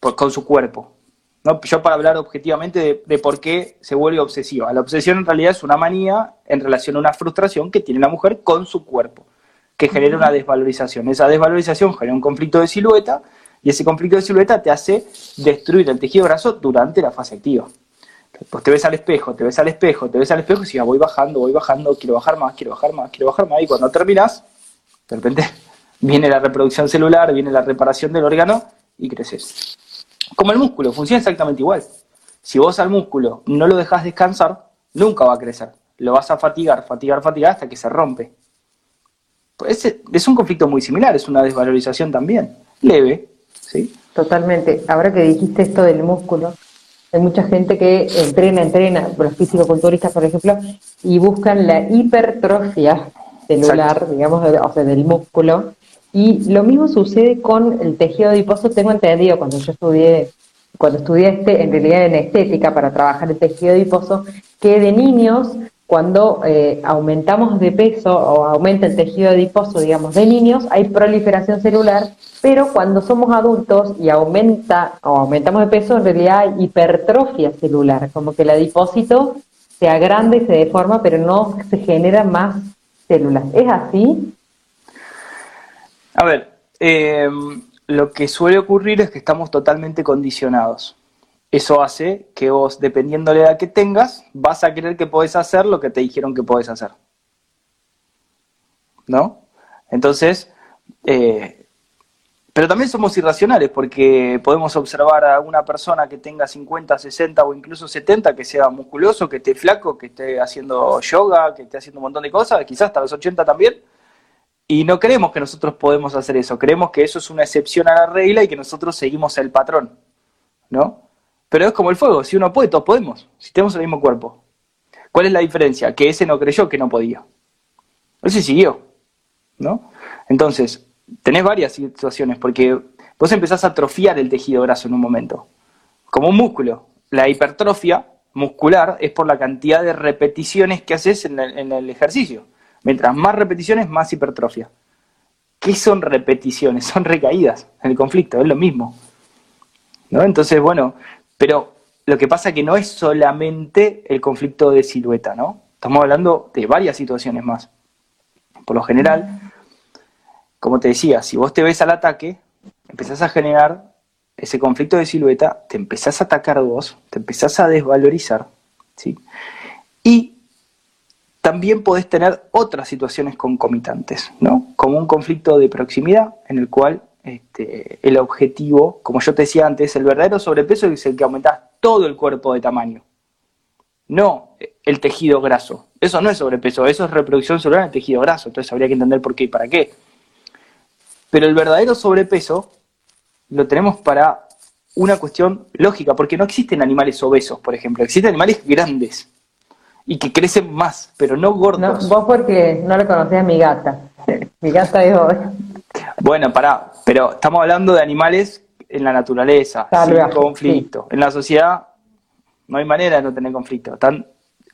con 0.00 0.31
su 0.33 0.44
cuerpo. 0.44 0.93
¿No? 1.44 1.61
Yo 1.61 1.83
para 1.83 1.94
hablar 1.94 2.16
objetivamente 2.16 3.02
de, 3.04 3.18
por 3.18 3.38
qué 3.38 3.76
se 3.80 3.94
vuelve 3.94 4.18
obsesiva. 4.18 4.72
La 4.72 4.80
obsesión 4.80 5.18
en 5.18 5.26
realidad 5.26 5.50
es 5.50 5.62
una 5.62 5.76
manía 5.76 6.35
en 6.46 6.61
relación 6.61 6.96
a 6.96 6.98
una 6.98 7.12
frustración 7.12 7.70
que 7.70 7.80
tiene 7.80 8.00
la 8.00 8.09
mujer 8.09 8.40
con 8.42 8.66
su 8.66 8.85
cuerpo, 8.85 9.26
que 9.76 9.88
genera 9.88 10.16
una 10.16 10.30
desvalorización. 10.30 11.09
Esa 11.09 11.28
desvalorización 11.28 11.94
genera 11.96 12.14
un 12.14 12.20
conflicto 12.20 12.61
de 12.61 12.66
silueta 12.66 13.22
y 13.62 13.70
ese 13.70 13.85
conflicto 13.85 14.16
de 14.16 14.22
silueta 14.22 14.61
te 14.62 14.70
hace 14.70 15.07
destruir 15.37 15.88
el 15.88 15.98
tejido 15.98 16.24
graso 16.24 16.54
durante 16.54 17.02
la 17.02 17.11
fase 17.11 17.37
activa. 17.37 17.68
Pues 18.50 18.64
te 18.64 18.70
ves 18.70 18.85
al 18.85 18.94
espejo, 18.94 19.35
te 19.35 19.44
ves 19.44 19.59
al 19.59 19.68
espejo, 19.68 20.11
te 20.11 20.18
ves 20.18 20.30
al 20.30 20.40
espejo 20.40 20.62
y 20.64 20.66
si 20.66 20.78
voy 20.80 20.98
bajando, 20.98 21.40
voy 21.40 21.52
bajando, 21.52 21.96
quiero 21.96 22.14
bajar 22.14 22.37
más, 22.37 22.54
quiero 22.54 22.72
bajar 22.72 22.92
más, 22.92 23.11
quiero 23.11 23.26
bajar 23.26 23.48
más. 23.48 23.62
Y 23.62 23.66
cuando 23.66 23.90
terminas, 23.90 24.42
de 25.09 25.16
repente 25.16 25.44
viene 26.00 26.28
la 26.28 26.40
reproducción 26.40 26.88
celular, 26.88 27.33
viene 27.33 27.52
la 27.52 27.62
reparación 27.62 28.12
del 28.12 28.24
órgano 28.24 28.64
y 28.98 29.09
creces. 29.09 29.78
Como 30.37 30.52
el 30.52 30.58
músculo, 30.58 30.92
funciona 30.92 31.18
exactamente 31.18 31.62
igual. 31.62 31.82
Si 32.42 32.58
vos 32.58 32.78
al 32.78 32.90
músculo 32.90 33.42
no 33.46 33.66
lo 33.66 33.76
dejas 33.76 34.04
descansar, 34.04 34.70
nunca 34.92 35.24
va 35.24 35.34
a 35.34 35.38
crecer. 35.38 35.70
Lo 35.98 36.12
vas 36.12 36.30
a 36.30 36.37
fatigar, 36.37 36.84
fatigar, 36.87 37.22
fatigar 37.22 37.52
hasta 37.52 37.68
que 37.68 37.76
se 37.76 37.88
rompe. 37.88 38.32
Pues 39.56 39.84
es 40.12 40.28
un 40.28 40.34
conflicto 40.34 40.66
muy 40.66 40.80
similar, 40.80 41.14
es 41.14 41.28
una 41.28 41.42
desvalorización 41.42 42.10
también, 42.10 42.56
leve, 42.80 43.28
¿sí? 43.60 43.94
Totalmente. 44.12 44.84
Ahora 44.88 45.12
que 45.12 45.22
dijiste 45.22 45.62
esto 45.62 45.82
del 45.82 46.02
músculo, 46.02 46.54
hay 47.12 47.20
mucha 47.20 47.44
gente 47.44 47.78
que 47.78 48.08
entrena, 48.24 48.62
entrena, 48.62 49.08
los 49.16 49.37
físico-culturistas, 49.37 50.12
por 50.12 50.24
ejemplo, 50.24 50.58
y 51.04 51.18
buscan 51.18 51.66
la 51.66 51.88
hipertrofia 51.88 53.08
celular, 53.46 54.08
digamos, 54.10 54.44
o 54.44 54.72
sea, 54.72 54.84
del 54.84 55.04
músculo, 55.04 55.74
y 56.14 56.44
lo 56.44 56.62
mismo 56.62 56.87
sucede 56.87 57.42
con 57.42 57.81
el 57.83 57.96
tejido 57.96 58.31
adiposo, 58.31 58.70
tengo 58.70 58.92
entendido, 58.92 59.37
cuando 59.37 59.59
yo 59.59 59.72
estudié, 59.72 60.31
cuando 60.79 60.98
estudié 60.98 61.29
este, 61.29 61.61
en 61.61 61.72
realidad 61.72 62.07
en 62.07 62.14
estética 62.14 62.72
para 62.72 62.92
trabajar 62.92 63.33
el 63.33 63.37
tejido 63.37 63.72
adiposo, 63.72 64.24
que 64.61 64.79
de 64.79 64.92
niños, 64.92 65.48
cuando 65.88 66.40
eh, 66.46 66.81
aumentamos 66.85 67.59
de 67.59 67.72
peso 67.72 68.16
o 68.16 68.44
aumenta 68.44 68.87
el 68.87 68.94
tejido 68.94 69.31
adiposo, 69.31 69.81
digamos, 69.81 70.14
de 70.14 70.24
niños, 70.24 70.68
hay 70.70 70.85
proliferación 70.85 71.61
celular, 71.61 72.11
pero 72.40 72.72
cuando 72.72 73.03
somos 73.03 73.35
adultos 73.35 73.94
y 73.98 74.09
aumenta 74.09 74.94
o 75.03 75.16
aumentamos 75.16 75.62
de 75.62 75.66
peso, 75.66 75.96
en 75.96 76.05
realidad 76.05 76.38
hay 76.38 76.64
hipertrofia 76.64 77.50
celular, 77.59 78.09
como 78.12 78.35
que 78.35 78.42
el 78.42 78.50
adipósito 78.50 79.35
se 79.81 79.88
agranda 79.88 80.37
y 80.37 80.46
se 80.46 80.53
deforma, 80.53 81.03
pero 81.03 81.18
no 81.18 81.57
se 81.68 81.79
genera 81.79 82.22
más 82.22 82.55
células. 83.09 83.44
¿Es 83.53 83.68
así? 83.68 84.33
A 86.14 86.24
ver, 86.24 86.59
eh, 86.81 87.29
lo 87.87 88.11
que 88.12 88.29
suele 88.29 88.59
ocurrir 88.59 89.00
es 89.00 89.11
que 89.11 89.18
estamos 89.18 89.50
totalmente 89.50 90.05
condicionados. 90.05 90.96
Eso 91.50 91.83
hace 91.83 92.31
que 92.35 92.50
vos, 92.50 92.81
dependiendo 92.81 93.33
de 93.33 93.38
la 93.38 93.44
edad 93.46 93.59
que 93.59 93.66
tengas, 93.66 94.24
vas 94.33 94.64
a 94.64 94.72
creer 94.74 94.96
que 94.96 95.07
podés 95.07 95.37
hacer 95.37 95.66
lo 95.66 95.81
que 95.81 95.90
te 95.90 96.00
dijeron 96.00 96.35
que 96.35 96.42
podés 96.42 96.68
hacer. 96.68 96.90
¿No? 99.07 99.42
Entonces, 99.90 100.50
eh, 101.05 101.66
pero 102.53 102.68
también 102.68 102.88
somos 102.88 103.16
irracionales 103.18 103.68
porque 103.68 104.40
podemos 104.42 104.77
observar 104.77 105.24
a 105.24 105.40
una 105.40 105.64
persona 105.64 106.09
que 106.09 106.18
tenga 106.18 106.46
50, 106.46 106.98
60 106.98 107.44
o 107.44 107.53
incluso 107.53 107.88
70 107.88 108.35
que 108.35 108.44
sea 108.44 108.68
musculoso, 108.68 109.29
que 109.29 109.38
esté 109.38 109.55
flaco, 109.57 109.98
que 109.98 110.07
esté 110.07 110.40
haciendo 110.40 111.00
yoga, 111.00 111.53
que 111.55 111.62
esté 111.62 111.79
haciendo 111.79 111.98
un 111.98 112.05
montón 112.05 112.22
de 112.22 112.31
cosas, 112.31 112.64
quizás 112.64 112.87
hasta 112.87 113.00
los 113.00 113.12
80 113.12 113.44
también, 113.44 113.74
y 114.66 114.85
no 114.85 114.98
creemos 114.98 115.31
que 115.31 115.40
nosotros 115.40 115.74
podemos 115.74 116.14
hacer 116.14 116.37
eso, 116.37 116.59
creemos 116.59 116.90
que 116.90 117.05
eso 117.05 117.18
es 117.18 117.29
una 117.31 117.42
excepción 117.42 117.87
a 117.88 117.94
la 117.94 118.07
regla 118.07 118.42
y 118.42 118.48
que 118.48 118.57
nosotros 118.57 118.96
seguimos 118.96 119.37
el 119.38 119.50
patrón, 119.50 119.98
¿no? 120.70 121.03
Pero 121.48 121.66
es 121.66 121.72
como 121.72 121.90
el 121.90 121.96
fuego, 121.96 122.24
si 122.24 122.37
uno 122.37 122.53
puede, 122.53 122.68
todos 122.68 122.85
podemos, 122.85 123.29
si 123.38 123.53
tenemos 123.53 123.74
el 123.74 123.83
mismo 123.83 124.00
cuerpo. 124.00 124.42
¿Cuál 125.12 125.27
es 125.27 125.33
la 125.33 125.40
diferencia? 125.40 125.94
Que 125.94 126.09
ese 126.09 126.27
no 126.27 126.38
creyó 126.38 126.68
que 126.68 126.79
no 126.79 126.88
podía. 126.88 127.24
Ese 128.22 128.42
siguió, 128.42 128.81
¿no? 129.59 129.92
Entonces, 130.29 130.87
tenés 131.22 131.44
varias 131.44 131.72
situaciones, 131.72 132.38
porque 132.38 132.81
vos 133.18 133.31
empezás 133.33 133.62
a 133.64 133.68
atrofiar 133.68 134.18
el 134.18 134.29
tejido 134.31 134.62
graso 134.62 134.88
en 134.88 134.94
un 134.94 135.00
momento, 135.00 135.46
como 136.07 136.31
un 136.31 136.37
músculo. 136.37 136.87
La 137.11 137.29
hipertrofia 137.29 138.07
muscular 138.33 138.96
es 138.98 139.12
por 139.12 139.27
la 139.27 139.38
cantidad 139.38 139.83
de 139.83 139.92
repeticiones 139.92 140.83
que 140.83 140.94
haces 140.94 141.27
en 141.27 141.38
el 141.38 141.90
ejercicio. 141.90 142.46
Mientras 142.85 143.14
más 143.14 143.35
repeticiones, 143.35 143.88
más 143.88 144.12
hipertrofia. 144.12 144.70
¿Qué 145.59 145.75
son 145.75 146.01
repeticiones? 146.03 146.85
Son 146.92 147.05
recaídas 147.05 147.66
en 147.83 147.90
el 147.90 147.97
conflicto, 147.97 148.40
es 148.40 148.47
lo 148.47 148.55
mismo. 148.55 148.97
¿No? 150.11 150.23
Entonces, 150.23 150.61
bueno, 150.61 150.94
pero 151.37 151.75
lo 152.07 152.18
que 152.18 152.29
pasa 152.29 152.51
es 152.51 152.55
que 152.55 152.62
no 152.62 152.77
es 152.77 152.88
solamente 152.88 154.05
el 154.07 154.20
conflicto 154.20 154.70
de 154.70 154.83
silueta, 154.83 155.35
¿no? 155.35 155.62
Estamos 155.75 156.03
hablando 156.03 156.51
de 156.55 156.66
varias 156.66 156.97
situaciones 156.97 157.42
más. 157.42 157.70
Por 158.64 158.77
lo 158.77 158.83
general, 158.83 159.40
como 160.61 160.79
te 160.79 160.88
decía, 160.88 161.23
si 161.23 161.37
vos 161.37 161.53
te 161.53 161.62
ves 161.62 161.81
al 161.83 161.90
ataque, 161.90 162.38
empezás 162.88 163.23
a 163.23 163.29
generar 163.29 163.94
ese 164.37 164.59
conflicto 164.59 164.97
de 164.97 165.07
silueta, 165.07 165.64
te 165.68 165.77
empezás 165.77 166.20
a 166.20 166.25
atacar 166.25 166.61
vos, 166.62 166.97
te 167.11 167.18
empezás 167.18 167.59
a 167.61 167.68
desvalorizar, 167.68 168.47
¿sí? 168.97 169.18
Y 170.03 170.34
también 171.44 171.83
podés 171.83 172.09
tener 172.09 172.48
otras 172.52 172.88
situaciones 172.88 173.37
concomitantes, 173.37 174.33
¿no? 174.40 174.68
Como 174.76 174.96
un 174.96 175.07
conflicto 175.07 175.59
de 175.59 175.68
proximidad 175.68 176.37
en 176.48 176.57
el 176.57 176.70
cual 176.70 177.02
este, 177.22 177.98
el 178.00 178.16
objetivo, 178.16 179.00
como 179.02 179.20
yo 179.20 179.35
te 179.35 179.42
decía 179.42 179.66
antes, 179.66 179.94
el 179.94 180.04
verdadero 180.04 180.38
sobrepeso 180.38 180.87
es 180.87 181.04
el 181.04 181.14
que 181.14 181.22
aumentás 181.22 181.61
todo 181.80 182.07
el 182.07 182.16
cuerpo 182.16 182.54
de 182.54 182.62
tamaño, 182.62 183.02
no 184.09 184.57
el 184.85 185.00
tejido 185.00 185.42
graso. 185.42 185.88
Eso 186.00 186.22
no 186.22 186.30
es 186.30 186.38
sobrepeso, 186.38 186.87
eso 186.87 187.04
es 187.04 187.11
reproducción 187.11 187.61
celular 187.61 187.83
en 187.83 187.87
el 187.88 187.92
tejido 187.92 188.22
graso, 188.22 188.48
entonces 188.48 188.72
habría 188.72 188.87
que 188.87 188.94
entender 188.94 189.20
por 189.20 189.35
qué 189.35 189.44
y 189.44 189.48
para 189.48 189.68
qué. 189.68 189.92
Pero 191.28 191.44
el 191.44 191.54
verdadero 191.54 191.94
sobrepeso 191.94 192.72
lo 193.50 193.68
tenemos 193.68 193.98
para 193.98 194.48
una 194.94 195.18
cuestión 195.18 195.66
lógica, 195.74 196.16
porque 196.16 196.38
no 196.38 196.44
existen 196.44 196.80
animales 196.80 197.22
obesos, 197.22 197.61
por 197.61 197.74
ejemplo, 197.74 198.02
existen 198.02 198.30
animales 198.30 198.62
grandes 198.64 199.28
y 200.07 200.19
que 200.19 200.33
crecen 200.33 200.73
más, 200.73 201.12
pero 201.17 201.37
no 201.37 201.53
gordos. 201.53 202.09
vos 202.09 202.25
porque 202.27 202.83
no 202.85 202.97
le 202.97 203.07
conocías 203.07 203.40
a 203.40 203.47
mi 203.47 203.59
gata. 203.59 204.01
mi 204.61 204.71
gata 204.71 205.03
es 205.05 205.17
Bueno, 206.21 206.53
pará, 206.53 206.93
pero 207.05 207.33
estamos 207.33 207.61
hablando 207.61 207.95
de 207.95 208.03
animales 208.03 208.62
en 208.88 209.05
la 209.05 209.12
naturaleza, 209.12 209.88
sin 210.07 210.29
conflicto. 210.31 211.09
En 211.11 211.21
la 211.21 211.31
sociedad 211.31 211.88
no 212.69 212.79
hay 212.79 212.85
manera 212.85 213.17
de 213.17 213.23
no 213.23 213.35
tener 213.35 213.53
conflicto, 213.53 213.95
están 213.95 214.27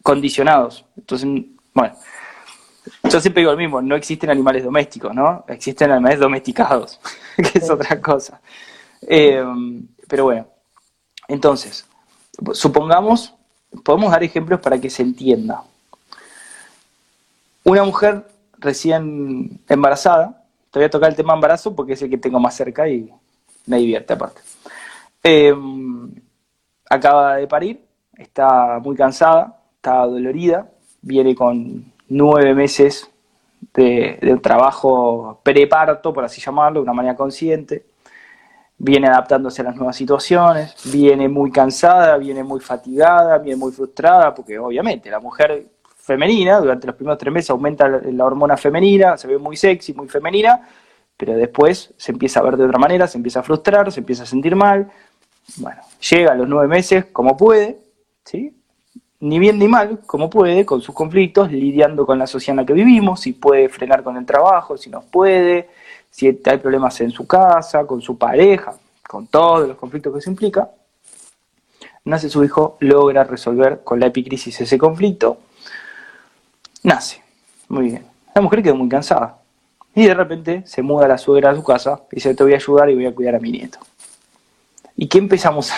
condicionados. 0.02 0.84
Entonces, 0.96 1.28
bueno, 1.72 1.94
yo 3.04 3.20
siempre 3.20 3.42
digo 3.42 3.52
lo 3.52 3.58
mismo, 3.58 3.80
no 3.80 3.94
existen 3.94 4.30
animales 4.30 4.64
domésticos, 4.64 5.14
¿no? 5.14 5.44
Existen 5.48 5.90
animales 5.92 6.18
domesticados, 6.18 7.00
que 7.36 7.58
es 7.58 7.70
otra 7.70 8.00
cosa. 8.00 8.40
Eh, 9.02 9.44
pero 10.08 10.24
bueno, 10.24 10.46
entonces, 11.28 11.86
supongamos 12.52 13.34
podemos 13.84 14.10
dar 14.10 14.22
ejemplos 14.22 14.60
para 14.60 14.78
que 14.80 14.90
se 14.90 15.02
entienda. 15.02 15.62
Una 17.64 17.84
mujer 17.84 18.26
recién 18.58 19.60
embarazada, 19.68 20.44
te 20.70 20.78
voy 20.78 20.86
a 20.86 20.90
tocar 20.90 21.10
el 21.10 21.16
tema 21.16 21.34
embarazo 21.34 21.74
porque 21.74 21.94
es 21.94 22.02
el 22.02 22.10
que 22.10 22.18
tengo 22.18 22.40
más 22.40 22.54
cerca 22.54 22.88
y 22.88 23.10
me 23.66 23.78
divierte 23.78 24.12
aparte. 24.12 24.40
Em, 25.22 26.10
acaba 26.88 27.36
de 27.36 27.46
parir, 27.46 27.84
está 28.16 28.78
muy 28.80 28.96
cansada, 28.96 29.60
está 29.76 30.06
dolorida, 30.06 30.70
viene 31.02 31.34
con 31.34 31.92
nueve 32.08 32.54
meses 32.54 33.10
de, 33.74 34.18
de 34.20 34.36
trabajo 34.38 35.40
preparto, 35.42 36.12
por 36.12 36.24
así 36.24 36.40
llamarlo, 36.40 36.80
de 36.80 36.84
una 36.84 36.92
manera 36.94 37.16
consciente 37.16 37.89
viene 38.82 39.08
adaptándose 39.08 39.60
a 39.60 39.66
las 39.66 39.76
nuevas 39.76 39.94
situaciones, 39.94 40.74
viene 40.90 41.28
muy 41.28 41.52
cansada, 41.52 42.16
viene 42.16 42.42
muy 42.42 42.60
fatigada, 42.60 43.36
viene 43.36 43.58
muy 43.58 43.72
frustrada, 43.72 44.34
porque 44.34 44.58
obviamente 44.58 45.10
la 45.10 45.20
mujer 45.20 45.66
femenina 45.98 46.58
durante 46.58 46.86
los 46.86 46.96
primeros 46.96 47.18
tres 47.18 47.32
meses 47.32 47.50
aumenta 47.50 47.86
la 47.86 48.24
hormona 48.24 48.56
femenina, 48.56 49.18
se 49.18 49.28
ve 49.28 49.36
muy 49.36 49.58
sexy, 49.58 49.92
muy 49.92 50.08
femenina, 50.08 50.66
pero 51.14 51.34
después 51.34 51.92
se 51.98 52.12
empieza 52.12 52.40
a 52.40 52.42
ver 52.42 52.56
de 52.56 52.64
otra 52.64 52.78
manera, 52.78 53.06
se 53.06 53.18
empieza 53.18 53.40
a 53.40 53.42
frustrar, 53.42 53.92
se 53.92 54.00
empieza 54.00 54.22
a 54.22 54.26
sentir 54.26 54.56
mal. 54.56 54.90
Bueno, 55.58 55.82
llega 56.10 56.32
a 56.32 56.34
los 56.34 56.48
nueve 56.48 56.66
meses 56.66 57.04
como 57.12 57.36
puede, 57.36 57.80
¿sí? 58.24 58.56
ni 59.20 59.38
bien 59.38 59.58
ni 59.58 59.68
mal, 59.68 60.00
como 60.06 60.30
puede, 60.30 60.64
con 60.64 60.80
sus 60.80 60.94
conflictos, 60.94 61.52
lidiando 61.52 62.06
con 62.06 62.18
la 62.18 62.26
sociedad 62.26 62.54
en 62.54 62.56
la 62.62 62.66
que 62.66 62.72
vivimos, 62.72 63.20
si 63.20 63.34
puede 63.34 63.68
frenar 63.68 64.02
con 64.02 64.16
el 64.16 64.24
trabajo, 64.24 64.78
si 64.78 64.88
no 64.88 65.02
puede, 65.02 65.68
si 66.10 66.26
hay 66.26 66.58
problemas 66.58 67.00
en 67.00 67.10
su 67.10 67.26
casa, 67.26 67.86
con 67.86 68.02
su 68.02 68.18
pareja, 68.18 68.74
con 69.08 69.26
todos 69.26 69.68
los 69.68 69.76
conflictos 69.76 70.14
que 70.14 70.20
se 70.20 70.30
implica. 70.30 70.70
Nace 72.04 72.28
su 72.28 72.42
hijo, 72.44 72.76
logra 72.80 73.24
resolver 73.24 73.82
con 73.84 74.00
la 74.00 74.06
epicrisis 74.06 74.60
ese 74.60 74.78
conflicto. 74.78 75.38
Nace. 76.82 77.22
Muy 77.68 77.84
bien. 77.84 78.06
La 78.34 78.40
mujer 78.40 78.62
quedó 78.62 78.74
muy 78.74 78.88
cansada. 78.88 79.38
Y 79.94 80.06
de 80.06 80.14
repente 80.14 80.62
se 80.66 80.82
muda 80.82 81.08
la 81.08 81.18
suegra 81.18 81.50
a 81.50 81.54
su 81.54 81.64
casa 81.64 82.02
y 82.12 82.16
dice, 82.16 82.34
te 82.34 82.42
voy 82.42 82.52
a 82.52 82.56
ayudar 82.56 82.90
y 82.90 82.94
voy 82.94 83.06
a 83.06 83.14
cuidar 83.14 83.34
a 83.34 83.40
mi 83.40 83.50
nieto. 83.50 83.78
¿Y 84.96 85.08
qué 85.08 85.18
empezamos? 85.18 85.72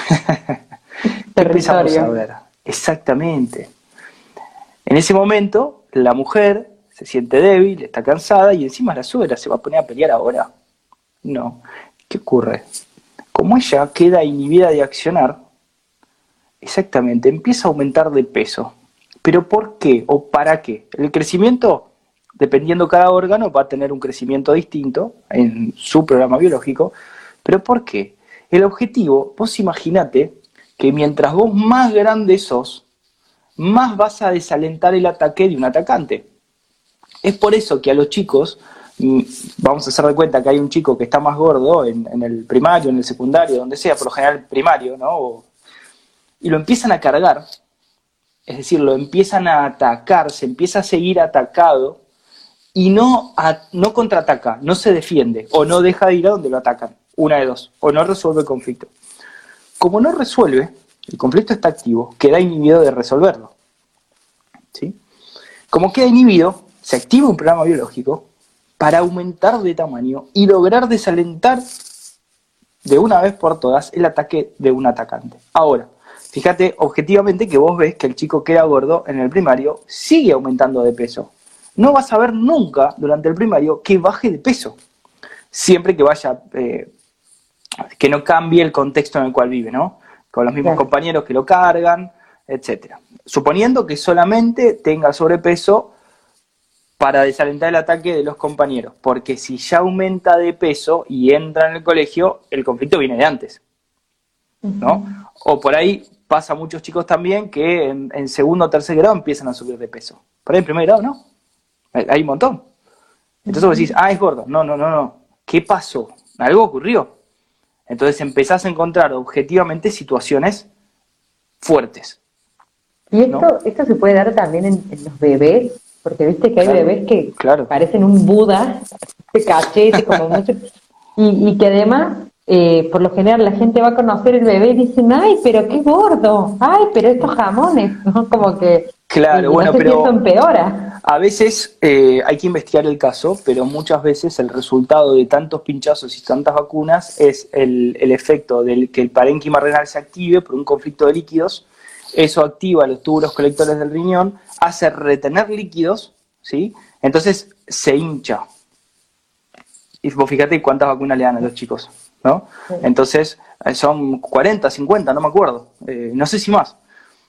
¿Qué 1.35 1.43
empezamos 1.43 1.97
a 1.97 2.09
ver? 2.09 2.33
Exactamente. 2.65 3.71
En 4.85 4.97
ese 4.97 5.15
momento, 5.15 5.85
la 5.93 6.13
mujer 6.13 6.72
se 7.03 7.11
siente 7.11 7.41
débil, 7.41 7.83
está 7.83 8.03
cansada 8.03 8.55
y 8.55 8.63
encima 8.63 8.95
la 8.95 9.03
suegra 9.03 9.37
se 9.37 9.49
va 9.49 9.57
a 9.57 9.63
poner 9.63 9.81
a 9.81 9.87
pelear 9.87 10.13
ahora. 10.13 10.51
No. 11.25 11.63
¿Qué 12.09 12.19
ocurre? 12.19 12.63
Como 13.33 13.57
ella 13.57 13.91
queda 13.93 14.23
inhibida 14.23 14.71
de 14.71 14.83
accionar, 14.83 15.39
exactamente, 16.61 17.29
empieza 17.29 17.67
a 17.67 17.71
aumentar 17.71 18.11
de 18.11 18.23
peso. 18.25 18.75
¿Pero 19.21 19.49
por 19.49 19.79
qué 19.79 20.05
o 20.07 20.29
para 20.29 20.63
qué? 20.63 20.87
El 20.93 21.11
crecimiento, 21.11 21.91
dependiendo 22.35 22.87
cada 22.87 23.11
órgano, 23.11 23.51
va 23.51 23.63
a 23.63 23.69
tener 23.69 23.93
un 23.93 24.01
crecimiento 24.01 24.53
distinto 24.53 25.15
en 25.31 25.73
su 25.77 26.07
programa 26.07 26.39
biológico. 26.39 26.93
¿Pero 27.43 27.65
por 27.65 27.85
qué? 27.85 28.15
El 28.51 28.65
objetivo, 28.65 29.35
vos 29.37 29.59
imaginate 29.59 30.35
que 30.79 30.93
mientras 30.93 31.33
vos 31.33 31.53
más 31.53 31.93
grande 31.93 32.39
sos, 32.39 32.85
más 33.57 33.97
vas 33.97 34.23
a 34.23 34.31
desalentar 34.31 34.95
el 34.95 35.07
ataque 35.07 35.49
de 35.49 35.57
un 35.57 35.65
atacante. 35.65 36.32
Es 37.23 37.39
por 37.39 37.55
eso 37.55 37.81
que 37.81 37.91
a 37.91 37.95
los 37.95 38.09
chicos, 38.09 38.59
mm, 38.99 39.21
vamos 39.59 39.87
a 39.87 39.91
hacer 39.91 40.05
de 40.07 40.15
cuenta 40.15 40.43
que 40.43 40.49
hay 40.49 40.59
un 40.59 40.69
chico 40.69 40.99
que 40.99 41.05
está 41.05 41.21
más 41.21 41.37
gordo 41.37 41.85
en, 41.85 42.23
el 42.23 42.45
primario, 42.45 42.91
en 42.91 42.99
el 42.99 43.05
secundario, 43.05 43.57
donde 43.57 43.77
sea, 43.77 43.95
por 43.95 44.07
lo 44.07 44.11
general 44.11 44.47
primario, 44.49 44.97
¿no? 44.97 45.45
y 46.43 46.51
lo 46.51 46.57
empiezan 46.57 46.93
a 46.93 47.01
cargar, 47.01 47.47
es 48.45 48.57
decir, 48.57 48.81
lo 48.81 48.95
empiezan 48.95 49.47
a 49.47 49.65
atacar, 49.65 50.31
se 50.33 50.45
empieza 50.45 50.81
a 50.81 50.83
seguir 50.83 51.21
atacado 51.21 52.01
y 52.75 52.91
no, 52.91 53.35
no 53.73 53.93
contraataca, 53.93 54.59
no 54.61 54.75
se 54.75 54.93
defiende 54.93 55.47
o 55.53 55.65
no 55.65 55.81
deja 55.81 56.07
de 56.07 56.15
ir 56.15 56.27
a 56.27 56.31
donde 56.31 56.51
lo 56.51 56.57
atacan, 56.57 56.97
una 57.17 57.37
de 57.37 57.47
dos, 57.47 57.71
o 57.79 57.93
no 57.93 58.03
resuelve 58.03 58.41
el 58.41 58.47
conflicto. 58.47 58.89
Como 59.79 60.01
no 60.01 60.11
resuelve, 60.13 60.75
el 61.07 61.17
conflicto 61.17 61.53
está 61.53 61.69
activo, 61.69 62.15
queda 62.19 62.41
inhibido 62.41 62.81
de 62.81 62.91
resolverlo. 62.91 63.55
¿sí? 64.73 64.97
Como 65.71 65.93
queda 65.93 66.07
inhibido, 66.07 66.65
se 66.83 66.97
activa 66.97 67.29
un 67.29 67.37
programa 67.37 67.65
biológico 67.65 68.25
para 68.77 68.99
aumentar 68.99 69.63
de 69.63 69.75
tamaño 69.75 70.27
y 70.35 70.47
lograr 70.47 70.89
desalentar 70.89 71.61
de 72.85 72.99
una 72.99 73.21
vez 73.21 73.33
por 73.35 73.61
todas 73.61 73.93
el 73.95 74.05
ataque 74.05 74.53
de 74.59 74.73
un 74.73 74.87
atacante. 74.87 75.39
Ahora, 75.53 75.89
fíjate 76.31 76.75
objetivamente 76.79 77.49
que 77.49 77.57
vos 77.57 77.77
ves 77.77 77.95
que 77.95 78.09
el 78.09 78.17
chico 78.17 78.43
que 78.43 78.53
era 78.53 78.65
gordo 78.65 79.05
en 79.07 79.21
el 79.21 79.31
primario 79.31 79.81
sigue 79.87 80.33
aumentando 80.33 80.83
de 80.83 80.93
peso. 80.93 81.31
No 81.77 81.93
vas 81.93 82.13
a 82.13 82.19
ver 82.19 82.35
nunca 82.35 82.95
durante 82.99 83.29
el 83.29 83.35
primario 83.35 83.81
que 83.83 83.99
baje 83.99 84.31
de 84.31 84.39
peso, 84.39 84.77
siempre 85.49 85.97
que 85.97 86.03
vaya 86.03 86.43
eh, 86.53 86.93
que 87.97 88.09
no 88.09 88.25
cambie 88.25 88.63
el 88.63 88.73
contexto 88.73 89.19
en 89.21 89.27
el 89.27 89.33
cual 89.33 89.49
vive, 89.49 89.71
¿no? 89.71 90.01
Con 90.31 90.45
los 90.45 90.53
mismos 90.53 90.77
compañeros 90.77 91.25
que 91.25 91.33
lo 91.33 91.47
cargan, 91.47 92.11
etcétera. 92.47 92.99
Suponiendo 93.25 93.87
que 93.87 93.97
solamente 93.97 94.75
tenga 94.75 95.13
sobrepeso 95.13 95.93
para 97.03 97.23
desalentar 97.23 97.71
el 97.71 97.75
ataque 97.75 98.15
de 98.15 98.23
los 98.23 98.37
compañeros, 98.37 98.93
porque 99.01 99.37
si 99.37 99.57
ya 99.57 99.79
aumenta 99.79 100.37
de 100.37 100.53
peso 100.53 101.05
y 101.09 101.35
entra 101.35 101.69
en 101.69 101.75
el 101.79 101.83
colegio, 101.83 102.43
el 102.49 102.63
conflicto 102.63 102.97
viene 102.97 103.17
de 103.17 103.25
antes, 103.25 103.61
¿no? 104.61 105.27
O 105.45 105.59
por 105.59 105.75
ahí 105.75 106.07
pasa 106.29 106.53
a 106.53 106.57
muchos 106.57 106.81
chicos 106.81 107.05
también 107.05 107.51
que 107.51 107.89
en, 107.89 108.29
segundo 108.29 108.67
o 108.67 108.71
tercer 108.71 108.97
grado 108.97 109.17
empiezan 109.17 109.49
a 109.49 109.53
subir 109.53 109.79
de 109.79 109.89
peso. 109.89 110.23
Por 110.45 110.55
ahí 110.55 110.61
en 110.61 110.65
primer 110.65 110.87
grado, 110.87 111.03
¿no? 111.03 111.25
Hay, 111.93 112.21
un 112.21 112.27
montón. 112.27 112.63
Entonces 113.45 113.65
vos 113.69 113.77
decís, 113.77 113.93
ah, 113.97 114.13
es 114.13 114.21
gordo. 114.21 114.45
No, 114.47 114.63
no, 114.63 114.77
no, 114.77 114.89
no. 114.89 115.17
¿Qué 115.45 115.61
pasó? 115.61 116.09
Algo 116.39 116.63
ocurrió. 116.63 117.17
Entonces 117.85 118.21
empezás 118.21 118.65
a 118.65 118.69
encontrar 118.69 119.13
objetivamente 119.13 119.91
situaciones 119.91 120.69
fuertes. 121.59 122.21
¿Y 123.11 123.23
esto, 123.23 123.59
esto 123.65 123.87
se 123.87 123.97
puede 123.97 124.15
dar 124.15 124.33
también 124.37 124.67
en, 124.67 125.05
los 125.05 125.19
bebés? 125.19 125.82
Porque 126.03 126.27
viste 126.27 126.53
que 126.53 126.61
hay 126.61 126.69
bebés 126.69 127.07
que 127.07 127.33
parecen 127.69 128.05
un 128.05 128.27
Buda, 128.27 128.81
de 129.33 129.45
cachete, 129.45 130.05
como 130.05 130.29
mucho, 130.29 130.53
y, 131.17 131.49
y 131.49 131.59
que 131.59 131.67
además, 131.67 132.29
eh, 132.47 132.89
por 132.91 133.01
lo 133.01 133.11
general, 133.11 133.45
la 133.45 133.53
gente 133.53 133.81
va 133.81 133.89
a 133.89 133.95
conocer 133.95 134.35
el 134.35 134.45
bebé 134.45 134.71
y 134.71 134.87
dicen, 134.87 135.13
ay, 135.13 135.39
pero 135.43 135.69
qué 135.69 135.81
gordo, 135.81 136.57
ay, 136.61 136.87
pero 136.93 137.09
estos 137.09 137.35
jamones, 137.35 137.93
¿no? 138.05 138.29
Como 138.29 138.59
que 138.59 138.91
Claro, 139.13 139.53
bueno, 139.53 139.73
pero 139.77 140.09
empeora. 140.09 141.01
A 141.03 141.19
veces 141.19 141.77
eh, 141.83 142.23
hay 142.25 142.39
que 142.39 142.47
investigar 142.47 142.87
el 142.87 142.97
caso, 142.97 143.39
pero 143.45 143.67
muchas 143.67 144.03
veces 144.03 144.39
el 144.39 144.49
resultado 144.49 145.15
de 145.15 145.27
tantos 145.27 145.61
pinchazos 145.61 146.17
y 146.17 146.23
tantas 146.23 146.55
vacunas 146.55 147.21
es 147.21 147.49
el, 147.53 147.95
efecto 148.01 148.63
del 148.63 148.91
que 148.91 149.03
el 149.03 149.11
parénquima 149.11 149.61
renal 149.61 149.87
se 149.87 149.99
active 149.99 150.41
por 150.41 150.55
un 150.55 150.65
conflicto 150.65 151.07
de 151.07 151.13
líquidos. 151.13 151.67
Eso 152.15 152.45
activa 152.45 152.87
los 152.87 153.03
túbulos 153.03 153.33
colectores 153.33 153.79
del 153.79 153.91
riñón, 153.91 154.39
hace 154.61 154.91
retener 154.91 155.51
líquidos, 155.51 156.15
¿sí? 156.41 156.75
Entonces 157.01 157.49
se 157.67 157.97
hincha. 157.97 158.47
Y 160.03 160.11
vos 160.11 160.29
fíjate 160.29 160.61
cuántas 160.61 160.89
vacunas 160.89 161.17
le 161.17 161.25
dan 161.25 161.37
a 161.37 161.41
los 161.41 161.55
chicos, 161.55 161.89
¿no? 162.25 162.49
Entonces 162.83 163.39
eh, 163.65 163.75
son 163.75 164.19
40, 164.19 164.71
50, 164.71 165.13
no 165.15 165.21
me 165.21 165.29
acuerdo, 165.29 165.69
eh, 165.87 166.11
no 166.13 166.27
sé 166.27 166.39
si 166.39 166.51
más 166.51 166.77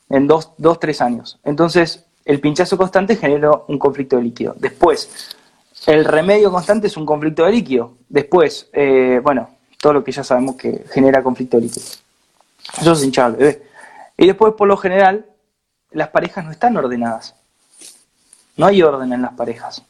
en 0.10 0.28
dos, 0.28 0.52
dos, 0.58 0.80
tres 0.80 1.02
años. 1.02 1.40
Entonces, 1.44 2.06
el 2.26 2.40
pinchazo 2.40 2.78
constante 2.78 3.16
genera 3.16 3.52
un 3.68 3.80
conflicto 3.80 4.18
de 4.18 4.24
líquido. 4.24 4.56
Después, 4.58 5.10
el 5.88 6.06
remedio 6.06 6.52
constante 6.52 6.88
es 6.88 6.98
un 6.98 7.06
conflicto 7.06 7.46
de 7.46 7.52
líquido. 7.52 7.94
Después, 8.10 8.70
eh, 8.74 9.20
bueno, 9.24 9.50
todo 9.80 9.94
lo 9.94 10.04
que 10.04 10.12
ya 10.12 10.24
sabemos 10.24 10.56
que 10.56 10.86
genera 10.92 11.24
conflicto 11.24 11.58
de 11.58 11.64
líquido. 11.64 11.86
Eso 12.80 12.92
es 12.92 13.04
hinchable, 13.04 13.38
bebé. 13.38 13.64
Y 14.24 14.28
después, 14.28 14.54
por 14.54 14.70
lo 14.70 14.78
general, 14.78 15.26
las 15.92 16.08
parejas 16.08 16.46
no 16.46 16.52
están 16.52 16.78
ordenadas. 16.78 17.36
No 18.56 18.68
hay 18.68 18.82
orden 18.82 19.12
en 19.12 19.22
las 19.22 19.34
parejas. 19.34 19.84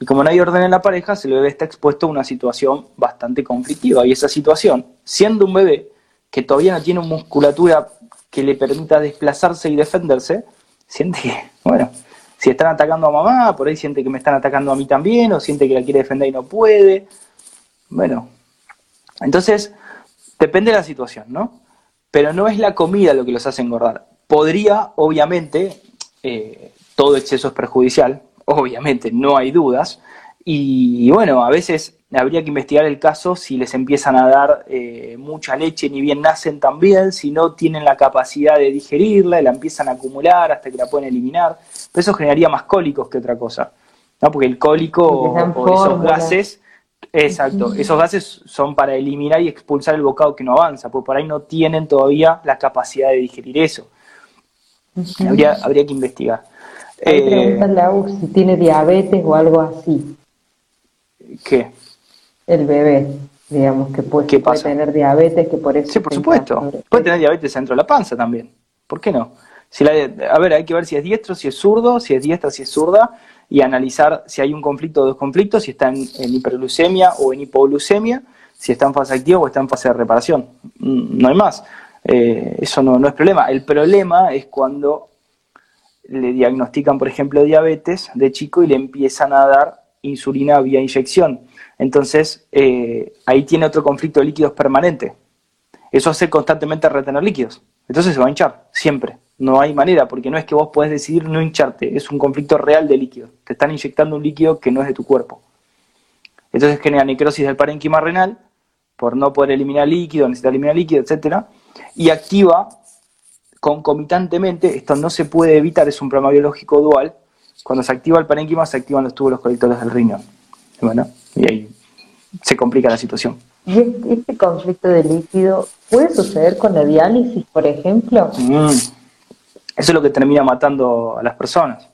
Y 0.00 0.06
como 0.06 0.24
no 0.24 0.30
hay 0.30 0.40
orden 0.40 0.62
en 0.62 0.70
la 0.70 0.80
pareja, 0.80 1.12
el 1.22 1.32
bebé 1.32 1.48
está 1.48 1.66
expuesto 1.66 2.06
a 2.06 2.08
una 2.08 2.24
situación 2.24 2.86
bastante 2.96 3.44
conflictiva. 3.44 4.06
Y 4.06 4.12
esa 4.12 4.28
situación, 4.28 4.86
siendo 5.04 5.44
un 5.44 5.52
bebé 5.52 5.90
que 6.30 6.40
todavía 6.40 6.72
no 6.72 6.82
tiene 6.82 7.00
musculatura 7.00 7.88
que 8.30 8.42
le 8.42 8.54
permita 8.54 8.98
desplazarse 8.98 9.68
y 9.68 9.76
defenderse, 9.76 10.46
siente 10.86 11.20
que, 11.20 11.50
bueno, 11.62 11.90
si 12.38 12.48
están 12.48 12.68
atacando 12.68 13.08
a 13.08 13.10
mamá, 13.10 13.54
por 13.54 13.68
ahí 13.68 13.76
siente 13.76 14.02
que 14.02 14.08
me 14.08 14.16
están 14.16 14.36
atacando 14.36 14.72
a 14.72 14.76
mí 14.76 14.86
también, 14.86 15.34
o 15.34 15.38
siente 15.38 15.68
que 15.68 15.74
la 15.74 15.82
quiere 15.82 15.98
defender 15.98 16.28
y 16.28 16.32
no 16.32 16.44
puede. 16.44 17.08
Bueno, 17.90 18.30
entonces, 19.20 19.70
depende 20.38 20.70
de 20.70 20.78
la 20.78 20.82
situación, 20.82 21.26
¿no? 21.28 21.65
Pero 22.16 22.32
no 22.32 22.48
es 22.48 22.56
la 22.56 22.74
comida 22.74 23.12
lo 23.12 23.26
que 23.26 23.32
los 23.32 23.46
hace 23.46 23.60
engordar. 23.60 24.06
Podría, 24.26 24.92
obviamente, 24.96 25.82
eh, 26.22 26.72
todo 26.94 27.14
exceso 27.14 27.48
es 27.48 27.52
perjudicial, 27.52 28.22
obviamente, 28.46 29.12
no 29.12 29.36
hay 29.36 29.50
dudas, 29.50 30.00
y 30.42 31.10
bueno, 31.10 31.44
a 31.44 31.50
veces 31.50 31.98
habría 32.14 32.40
que 32.42 32.48
investigar 32.48 32.86
el 32.86 32.98
caso 32.98 33.36
si 33.36 33.58
les 33.58 33.74
empiezan 33.74 34.16
a 34.16 34.28
dar 34.28 34.64
eh, 34.66 35.16
mucha 35.18 35.56
leche, 35.56 35.90
ni 35.90 36.00
bien 36.00 36.22
nacen 36.22 36.58
también, 36.58 37.12
si 37.12 37.30
no 37.30 37.52
tienen 37.52 37.84
la 37.84 37.98
capacidad 37.98 38.56
de 38.56 38.70
digerirla 38.70 39.38
y 39.38 39.44
la 39.44 39.50
empiezan 39.50 39.90
a 39.90 39.92
acumular 39.92 40.52
hasta 40.52 40.70
que 40.70 40.78
la 40.78 40.86
pueden 40.86 41.08
eliminar. 41.08 41.58
Pero 41.92 42.00
eso 42.00 42.14
generaría 42.14 42.48
más 42.48 42.62
cólicos 42.62 43.10
que 43.10 43.18
otra 43.18 43.36
cosa, 43.38 43.72
¿no? 44.22 44.30
Porque 44.30 44.46
el 44.46 44.56
cólico 44.56 45.06
o, 45.06 45.68
esos 45.68 46.00
gases, 46.00 46.60
exacto, 47.12 47.74
esos 47.74 47.98
gases 47.98 48.42
son 48.44 48.74
para 48.74 48.94
eliminar 48.94 49.40
y 49.40 49.48
expulsar 49.48 49.94
el 49.94 50.02
bocado 50.02 50.36
que 50.36 50.44
no 50.44 50.52
avanza, 50.52 50.90
porque 50.90 51.06
por 51.06 51.16
ahí 51.16 51.26
no 51.26 51.42
tienen 51.42 51.86
todavía 51.86 52.40
la 52.44 52.58
capacidad 52.58 53.10
de 53.10 53.16
digerir 53.16 53.58
eso. 53.58 53.88
habría, 55.20 55.54
habría 55.62 55.86
que 55.86 55.92
investigar. 55.92 56.44
Eh, 56.98 57.58
si 58.20 58.26
tiene 58.28 58.56
diabetes 58.56 59.22
o 59.24 59.34
algo 59.34 59.60
así. 59.60 60.16
¿Qué? 61.44 61.70
el 62.46 62.66
bebé, 62.66 63.06
digamos, 63.48 63.92
que 63.92 64.02
puede, 64.02 64.38
puede 64.38 64.62
tener 64.62 64.92
diabetes, 64.92 65.48
que 65.48 65.56
por 65.56 65.76
eso... 65.76 65.92
Sí, 65.92 66.00
por 66.00 66.14
supuesto. 66.14 66.72
Puede 66.88 67.04
tener 67.04 67.18
diabetes 67.18 67.52
dentro 67.52 67.74
de 67.74 67.78
la 67.78 67.86
panza 67.86 68.16
también. 68.16 68.50
¿Por 68.86 69.00
qué 69.00 69.10
no? 69.10 69.32
Si 69.68 69.82
la, 69.82 69.90
a 70.30 70.38
ver, 70.38 70.54
hay 70.54 70.64
que 70.64 70.74
ver 70.74 70.86
si 70.86 70.96
es 70.96 71.02
diestro, 71.02 71.34
si 71.34 71.48
es 71.48 71.56
zurdo, 71.56 71.98
si 71.98 72.14
es 72.14 72.22
diestra, 72.22 72.50
si 72.50 72.62
es 72.62 72.70
zurda, 72.70 73.18
y 73.48 73.60
analizar 73.60 74.24
si 74.26 74.40
hay 74.42 74.52
un 74.52 74.62
conflicto 74.62 75.02
o 75.02 75.06
dos 75.06 75.16
conflictos, 75.16 75.64
si 75.64 75.72
está 75.72 75.88
en, 75.88 75.96
hiperglucemia 75.96 77.12
o 77.18 77.32
en 77.32 77.42
hipoglucemia, 77.42 78.22
si 78.54 78.72
está 78.72 78.86
en 78.86 78.94
fase 78.94 79.14
activa 79.14 79.38
o 79.38 79.46
está 79.46 79.60
en 79.60 79.68
fase 79.68 79.88
de 79.88 79.94
reparación. 79.94 80.46
Mm, 80.78 81.18
no 81.18 81.28
hay 81.28 81.34
más. 81.34 81.64
Eh, 82.04 82.56
eso 82.60 82.82
no, 82.82 82.98
no 82.98 83.08
es 83.08 83.14
problema. 83.14 83.46
El 83.46 83.64
problema 83.64 84.32
es 84.32 84.46
cuando 84.46 85.10
le 86.08 86.32
diagnostican, 86.32 86.98
por 86.98 87.08
ejemplo, 87.08 87.44
diabetes 87.44 88.10
de 88.14 88.32
chico 88.32 88.62
y 88.62 88.68
le 88.68 88.76
empiezan 88.76 89.32
a 89.32 89.46
dar 89.46 89.82
insulina 90.02 90.60
vía 90.60 90.80
inyección. 90.80 91.40
Entonces, 91.78 92.46
eh, 92.52 93.12
ahí 93.26 93.44
tiene 93.44 93.66
otro 93.66 93.82
conflicto 93.82 94.20
de 94.20 94.26
líquidos 94.26 94.52
permanente. 94.52 95.14
Eso 95.90 96.10
hace 96.10 96.30
constantemente 96.30 96.88
retener 96.88 97.22
líquidos. 97.22 97.62
Entonces 97.88 98.14
se 98.14 98.20
va 98.20 98.26
a 98.26 98.28
hinchar, 98.28 98.68
siempre. 98.72 99.18
No 99.38 99.60
hay 99.60 99.74
manera, 99.74 100.08
porque 100.08 100.30
no 100.30 100.38
es 100.38 100.44
que 100.44 100.54
vos 100.54 100.68
podés 100.72 100.90
decidir 100.90 101.28
no 101.28 101.42
hincharte, 101.42 101.96
es 101.96 102.10
un 102.10 102.18
conflicto 102.18 102.56
real 102.56 102.88
de 102.88 102.96
líquidos. 102.96 103.30
Te 103.44 103.52
están 103.52 103.70
inyectando 103.70 104.16
un 104.16 104.22
líquido 104.22 104.58
que 104.58 104.70
no 104.70 104.80
es 104.80 104.88
de 104.88 104.94
tu 104.94 105.04
cuerpo. 105.04 105.42
Entonces 106.52 106.80
genera 106.80 107.04
necrosis 107.04 107.44
del 107.46 107.56
parénquima 107.56 108.00
renal 108.00 108.38
por 108.96 109.14
no 109.14 109.32
poder 109.32 109.50
eliminar 109.50 109.86
líquido, 109.86 110.26
necesita 110.26 110.48
eliminar 110.48 110.74
líquido, 110.74 111.02
etc. 111.02 111.44
Y 111.94 112.08
activa 112.08 112.68
concomitantemente, 113.60 114.76
esto 114.76 114.96
no 114.96 115.10
se 115.10 115.26
puede 115.26 115.56
evitar, 115.56 115.86
es 115.88 116.00
un 116.00 116.08
problema 116.08 116.30
biológico 116.30 116.80
dual, 116.80 117.14
cuando 117.62 117.82
se 117.82 117.92
activa 117.92 118.18
el 118.18 118.26
parénquima 118.26 118.64
se 118.64 118.76
activan 118.76 119.04
los 119.04 119.14
túbulos 119.14 119.40
colectores 119.40 119.80
del 119.80 119.90
riñón. 119.90 120.22
Bueno, 120.80 121.08
y 121.34 121.50
ahí 121.50 121.68
se 122.42 122.56
complica 122.56 122.88
la 122.88 122.96
situación. 122.96 123.36
¿Y 123.66 123.80
este 124.12 124.36
conflicto 124.36 124.88
de 124.88 125.02
líquido 125.02 125.68
puede 125.90 126.14
suceder 126.14 126.56
con 126.56 126.74
la 126.74 126.84
diálisis, 126.84 127.44
por 127.52 127.66
ejemplo? 127.66 128.30
Mm. 128.38 128.70
Eso 129.76 129.92
es 129.92 129.94
lo 129.94 130.00
que 130.02 130.10
termina 130.10 130.42
matando 130.42 131.18
a 131.18 131.22
las 131.22 131.34
personas. 131.34 131.86